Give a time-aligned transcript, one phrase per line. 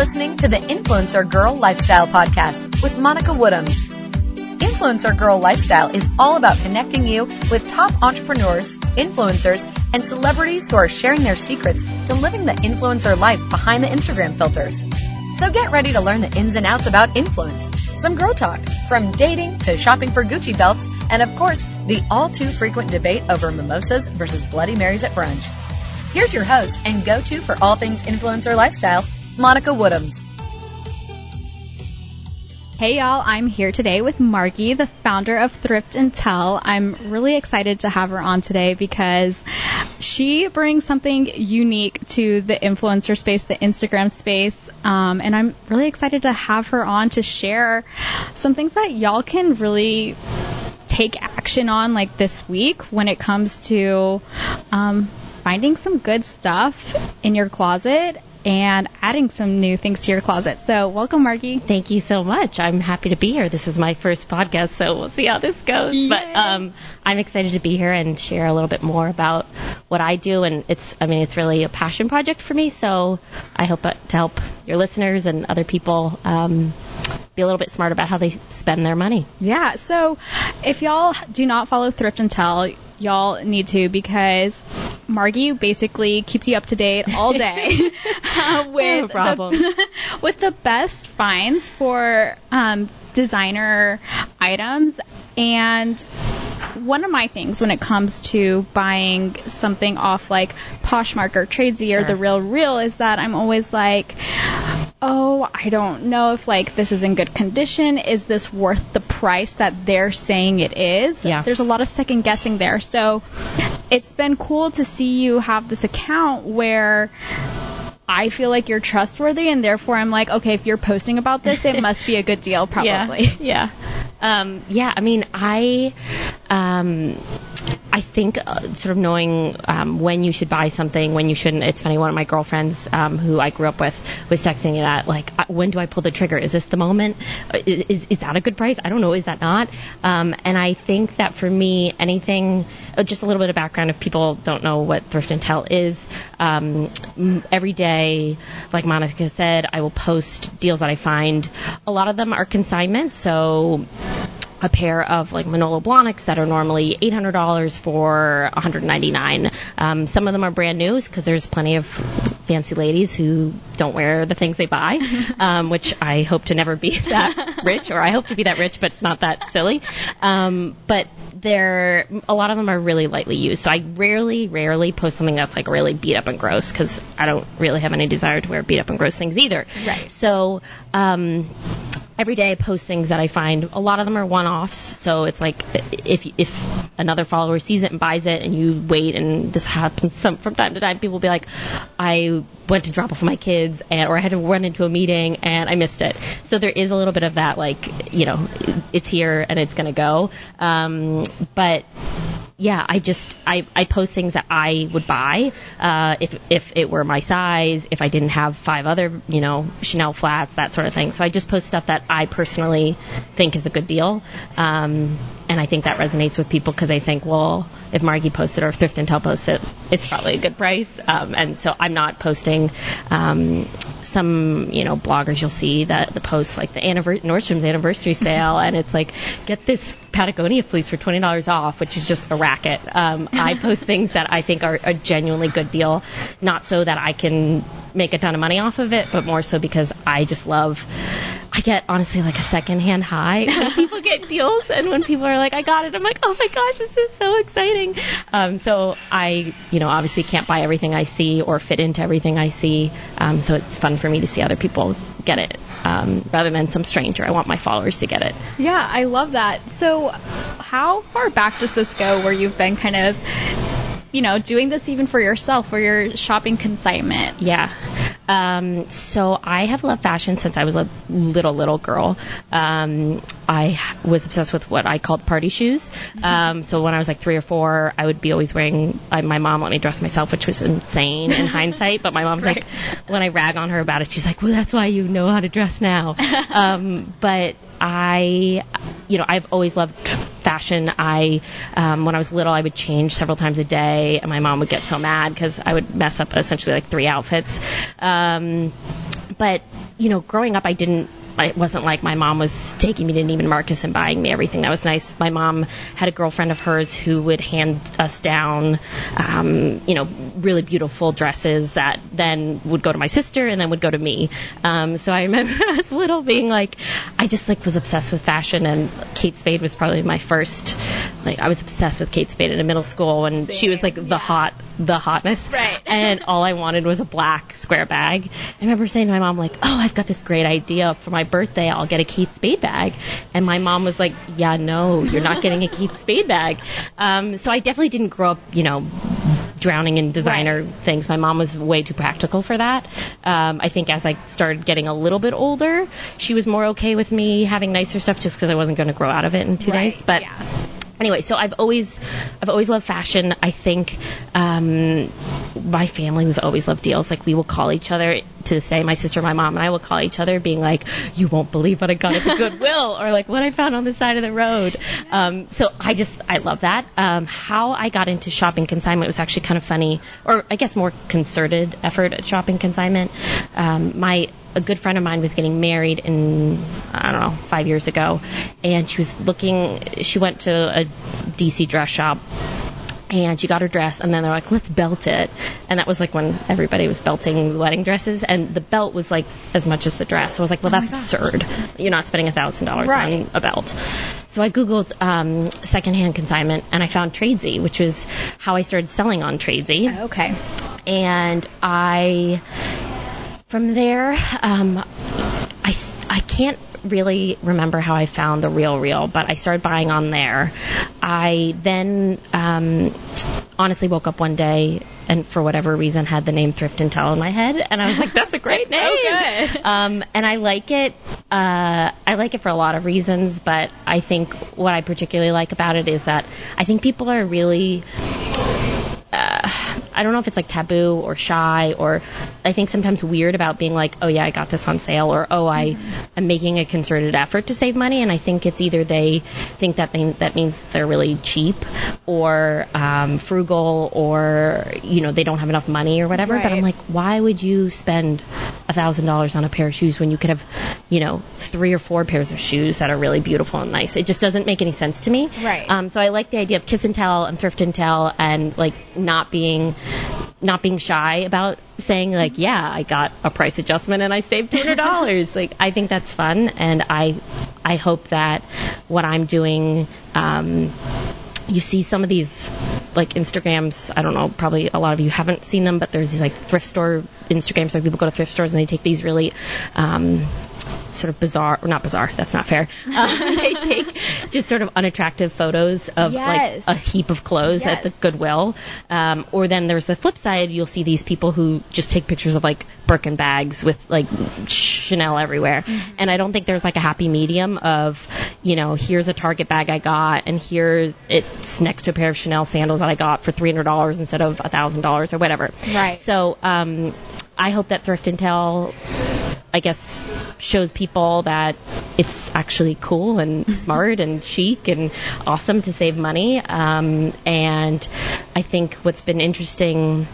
[0.00, 3.86] listening to the Influencer Girl Lifestyle Podcast with Monica Woodhams.
[4.56, 9.62] Influencer Girl Lifestyle is all about connecting you with top entrepreneurs, influencers,
[9.92, 14.38] and celebrities who are sharing their secrets to living the influencer life behind the Instagram
[14.38, 14.82] filters.
[15.38, 19.12] So get ready to learn the ins and outs about influence, some girl talk, from
[19.12, 23.52] dating to shopping for Gucci belts, and of course, the all too frequent debate over
[23.52, 25.42] mimosas versus Bloody Marys at brunch.
[26.14, 29.04] Here's your host and go-to for all things influencer lifestyle,
[29.38, 30.22] Monica Woodhams.
[32.80, 36.58] Hey y'all, I'm here today with Margie, the founder of Thrift and Tell.
[36.62, 39.44] I'm really excited to have her on today because
[39.98, 45.88] she brings something unique to the influencer space, the Instagram space, um, and I'm really
[45.88, 47.84] excited to have her on to share
[48.32, 50.16] some things that y'all can really
[50.86, 54.22] take action on like this week when it comes to
[54.72, 55.10] um,
[55.44, 60.60] finding some good stuff in your closet and adding some new things to your closet.
[60.60, 61.58] So, welcome, Margie.
[61.58, 62.58] Thank you so much.
[62.58, 63.48] I'm happy to be here.
[63.48, 65.94] This is my first podcast, so we'll see how this goes.
[65.94, 66.08] Yay.
[66.08, 66.74] But um,
[67.04, 69.46] I'm excited to be here and share a little bit more about
[69.88, 70.42] what I do.
[70.42, 72.70] And it's, I mean, it's really a passion project for me.
[72.70, 73.18] So,
[73.54, 76.72] I hope to help your listeners and other people um,
[77.34, 79.26] be a little bit smart about how they spend their money.
[79.38, 79.74] Yeah.
[79.74, 80.18] So,
[80.64, 84.62] if y'all do not follow Thrift and Tell, y'all need to because
[85.08, 87.90] Margie basically keeps you up to date all day
[88.36, 89.54] uh, with, no problem.
[89.54, 89.88] The,
[90.22, 94.00] with the best finds for um, designer
[94.40, 95.00] items.
[95.36, 96.02] And
[96.84, 101.90] one of my things when it comes to buying something off like Poshmark or Tradesy
[101.90, 102.00] sure.
[102.00, 104.14] or the Real Real is that I'm always like,
[105.02, 107.98] oh, I don't know if like this is in good condition.
[107.98, 111.24] Is this worth the price that they're saying it is?
[111.24, 111.42] Yeah.
[111.42, 112.80] There's a lot of second guessing there.
[112.80, 113.22] So
[113.90, 117.10] it's been cool to see you have this account where
[118.10, 121.64] I feel like you're trustworthy, and therefore I'm like, okay, if you're posting about this,
[121.64, 123.22] it must be a good deal, probably.
[123.38, 123.70] Yeah.
[123.70, 123.70] yeah.
[124.20, 125.94] Um, yeah, I mean, I,
[126.50, 127.22] um,
[127.92, 131.62] I think uh, sort of knowing um, when you should buy something, when you shouldn't.
[131.62, 131.96] It's funny.
[131.96, 135.30] One of my girlfriends um, who I grew up with was texting me that like,
[135.48, 136.36] when do I pull the trigger?
[136.36, 137.16] Is this the moment?
[137.52, 138.78] Uh, is is that a good price?
[138.82, 139.12] I don't know.
[139.12, 139.70] Is that not?
[140.02, 143.90] Um, and I think that for me, anything, uh, just a little bit of background
[143.90, 146.08] if people don't know what thrift and tell is.
[146.38, 146.90] Um,
[147.52, 148.38] every day,
[148.72, 151.48] like Monica said, I will post deals that I find.
[151.86, 153.84] A lot of them are consignment, so
[154.62, 159.50] a pair of like Manolo Blahniks that are normally $800 for 199.
[159.78, 161.86] Um, some of them are brand new because there's plenty of
[162.46, 164.98] fancy ladies who don't wear the things they buy,
[165.38, 168.58] um, which I hope to never be that rich, or I hope to be that
[168.58, 169.82] rich, but not that silly.
[170.20, 171.08] Um, but
[171.40, 173.62] they're a lot of them are really lightly used.
[173.62, 177.26] So I rarely, rarely post something that's like really beat up and gross because I
[177.26, 179.66] don't really have any desire to wear beat up and gross things either.
[179.86, 180.10] Right.
[180.10, 180.62] So
[180.92, 181.48] um,
[182.20, 183.70] every day I post things that I find.
[183.72, 185.62] A lot of them are one-offs, so it's like
[186.04, 190.14] if if another follower sees it and buys it, and you wait, and this happens
[190.14, 190.98] some from time to time.
[190.98, 191.46] People will be like,
[191.98, 194.88] I went to drop off my kids, and or I had to run into a
[194.90, 196.14] meeting and I missed it.
[196.44, 198.48] So there is a little bit of that, like you know,
[198.92, 200.28] it's here and it's gonna go.
[200.58, 201.86] Um, but
[202.60, 206.90] yeah, I just I, I post things that I would buy uh, if if it
[206.90, 210.86] were my size, if I didn't have five other you know Chanel flats, that sort
[210.86, 211.10] of thing.
[211.12, 212.98] So I just post stuff that I personally
[213.34, 214.22] think is a good deal,
[214.58, 215.18] um,
[215.50, 218.68] and I think that resonates with people because they think, well, if Margie posted or
[218.68, 221.00] if Thrift and Tell posted, it's probably a good price.
[221.08, 222.70] Um, and so I'm not posting
[223.10, 223.68] um,
[224.04, 228.60] some you know bloggers you'll see that the posts like the anniversary Nordstrom's anniversary sale,
[228.60, 229.12] and it's like
[229.44, 232.80] get this Patagonia fleece for twenty dollars off, which is just a racket.
[232.86, 236.04] Um, I post things that I think are a genuinely good deal,
[236.40, 239.42] not so that I can make a ton of money off of it, but more
[239.42, 240.86] so because I just love.
[241.52, 245.36] I get honestly like a secondhand high when people get deals, and when people are
[245.36, 247.96] like, "I got it," I'm like, "Oh my gosh, this is so exciting!"
[248.32, 252.38] Um, so I, you know, obviously can't buy everything I see or fit into everything
[252.38, 252.92] I see.
[253.18, 254.94] Um, so it's fun for me to see other people
[255.24, 257.24] get it um, rather than some stranger.
[257.24, 258.34] I want my followers to get it.
[258.58, 259.70] Yeah, I love that.
[259.70, 263.16] So, how far back does this go where you've been kind of
[264.12, 267.40] you know, doing this even for yourself where you're shopping consignment.
[267.40, 267.72] Yeah.
[268.30, 272.16] Um, so I have loved fashion since I was a little, little girl.
[272.52, 275.90] Um, I was obsessed with what I called party shoes.
[276.22, 279.22] Um, so when I was like three or four, I would be always wearing, uh,
[279.22, 282.58] my mom let me dress myself, which was insane in hindsight, but my mom's right.
[282.58, 282.66] like,
[283.08, 285.40] when I rag on her about it, she's like, well, that's why you know how
[285.40, 286.14] to dress now.
[286.50, 288.62] um, but I,
[289.08, 289.96] you know, I've always loved
[290.40, 290.90] fashion.
[290.98, 291.40] I,
[291.74, 294.60] um, when I was little, I would change several times a day, and my mom
[294.60, 297.60] would get so mad because I would mess up essentially like three outfits.
[297.98, 298.72] Um,
[299.38, 299.62] but
[299.98, 303.22] you know, growing up, I didn't it wasn't like my mom was taking me to
[303.22, 304.62] Neiman Marcus and buying me everything.
[304.62, 305.18] That was nice.
[305.18, 308.78] My mom had a girlfriend of hers who would hand us down,
[309.16, 310.04] um, you know,
[310.36, 313.98] really beautiful dresses that then would go to my sister and then would go to
[313.98, 314.30] me.
[314.64, 316.76] Um, so I remember when I was little being like,
[317.18, 320.76] I just like was obsessed with fashion and Kate Spade was probably my first,
[321.24, 323.56] like I was obsessed with Kate Spade in middle school and Same.
[323.56, 324.18] she was like the yeah.
[324.18, 325.48] hot, the hotness.
[325.50, 325.80] Right.
[325.86, 328.30] and all I wanted was a black square bag.
[328.30, 331.19] I remember saying to my mom like, oh, I've got this great idea for my
[331.24, 331.68] birthday.
[331.68, 332.94] I'll get a Kate Spade bag.
[333.34, 336.60] And my mom was like, yeah, no, you're not getting a Kate Spade bag.
[336.98, 338.86] Um, so I definitely didn't grow up, you know,
[339.58, 340.74] drowning in designer right.
[340.82, 341.08] things.
[341.08, 342.86] My mom was way too practical for that.
[343.22, 345.86] Um, I think as I started getting a little bit older,
[346.16, 348.94] she was more okay with me having nicer stuff just because I wasn't going to
[348.94, 349.90] grow out of it in two right.
[349.90, 350.02] days.
[350.02, 350.66] But yeah
[351.00, 351.98] anyway, so I've always,
[352.42, 353.34] I've always loved fashion.
[353.42, 353.98] I think
[354.34, 355.10] um,
[355.56, 357.10] my family, we've always loved deals.
[357.10, 358.82] Like we will call each other to this day.
[358.82, 361.80] My sister, my mom, and I will call each other, being like, "You won't believe
[361.80, 364.22] what I got at the Goodwill," or like what I found on the side of
[364.22, 364.78] the road.
[365.10, 366.86] Um, so I just, I love that.
[366.96, 370.76] Um, how I got into shopping consignment was actually kind of funny, or I guess
[370.76, 373.10] more concerted effort at shopping consignment.
[373.60, 377.66] Um, my a good friend of mine was getting married in I don't know five
[377.66, 378.22] years ago,
[378.64, 380.02] and she was looking.
[380.02, 380.84] She went to a
[381.36, 382.18] DC dress shop.
[383.12, 385.30] And she got her dress, and then they're like, "Let's belt it."
[385.68, 389.26] And that was like when everybody was belting wedding dresses, and the belt was like
[389.52, 390.36] as much as the dress.
[390.36, 391.44] So I was like, "Well, oh that's absurd.
[391.76, 393.74] You're not spending a thousand dollars on a belt."
[394.28, 398.06] So I googled um, secondhand consignment, and I found Tradesy, which was
[398.38, 400.04] how I started selling on Tradesy.
[400.04, 400.38] Okay.
[400.86, 402.40] And I
[403.50, 404.12] from there,
[404.42, 405.76] um, I,
[406.08, 410.12] I can't really remember how I found the Real Real, but I started buying on
[410.12, 410.52] there.
[411.02, 412.94] I then um,
[413.58, 417.12] honestly woke up one day and for whatever reason had the name Thrift and Tell
[417.12, 419.64] in my head, and I was like, "That's a great name." so.
[419.64, 420.94] Um, and I like it.
[421.32, 425.32] Uh, I like it for a lot of reasons, but I think what I particularly
[425.32, 426.24] like about it is that
[426.56, 427.82] I think people are really
[429.12, 429.40] uh,
[429.92, 432.02] I don't know if it's like taboo or shy or
[432.44, 435.26] I think sometimes weird about being like, oh yeah, I got this on sale or
[435.30, 435.76] oh I
[436.16, 438.02] am making a concerted effort to save money.
[438.02, 439.22] And I think it's either they
[439.58, 441.56] think that they, that means they're really cheap
[442.06, 446.34] or um, frugal or you know they don't have enough money or whatever.
[446.34, 446.42] Right.
[446.42, 448.22] But I'm like, why would you spend
[448.68, 450.42] a thousand dollars on a pair of shoes when you could have
[450.88, 453.96] you know three or four pairs of shoes that are really beautiful and nice?
[453.96, 455.28] It just doesn't make any sense to me.
[455.42, 455.68] Right.
[455.68, 458.56] Um, so I like the idea of kiss and tell and thrift and tell and
[458.56, 459.74] like not being
[460.42, 464.50] not being shy about saying like, yeah, I got a price adjustment and I saved
[464.50, 465.34] two hundred dollars.
[465.40, 467.20] like I think that's fun, and I
[467.64, 468.42] I hope that
[468.88, 469.88] what I'm doing.
[470.14, 470.72] Um,
[471.48, 472.50] you see some of these
[472.94, 473.90] like Instagrams.
[473.94, 476.36] I don't know, probably a lot of you haven't seen them, but there's these like
[476.36, 479.32] thrift store Instagrams where people go to thrift stores and they take these really
[479.74, 480.28] um,
[480.90, 482.68] sort of bizarre, or not bizarre, that's not fair.
[482.92, 483.98] Uh, they take
[484.30, 486.66] just sort of unattractive photos of yes.
[486.66, 487.78] like a heap of clothes yes.
[487.78, 488.56] at the Goodwill.
[488.90, 492.34] Um, or then there's the flip side, you'll see these people who just take pictures
[492.34, 494.06] of like Birkin bags with like
[494.48, 495.62] Chanel everywhere.
[495.62, 495.94] Mm-hmm.
[495.98, 498.06] And I don't think there's like a happy medium of,
[498.42, 502.10] you know, here's a Target bag I got and here's it's next to a pair
[502.10, 505.50] of Chanel sandals that I got for $300 instead of $1,000 or whatever.
[505.72, 505.98] Right.
[505.98, 506.94] So, um,
[507.38, 508.74] I hope that Thrift and Tell
[509.52, 510.04] I guess
[510.38, 511.56] shows people that
[511.98, 514.92] it's actually cool and smart and chic and
[515.26, 516.40] awesome to save money.
[516.40, 517.86] Um, and
[518.34, 520.06] I think what's been interesting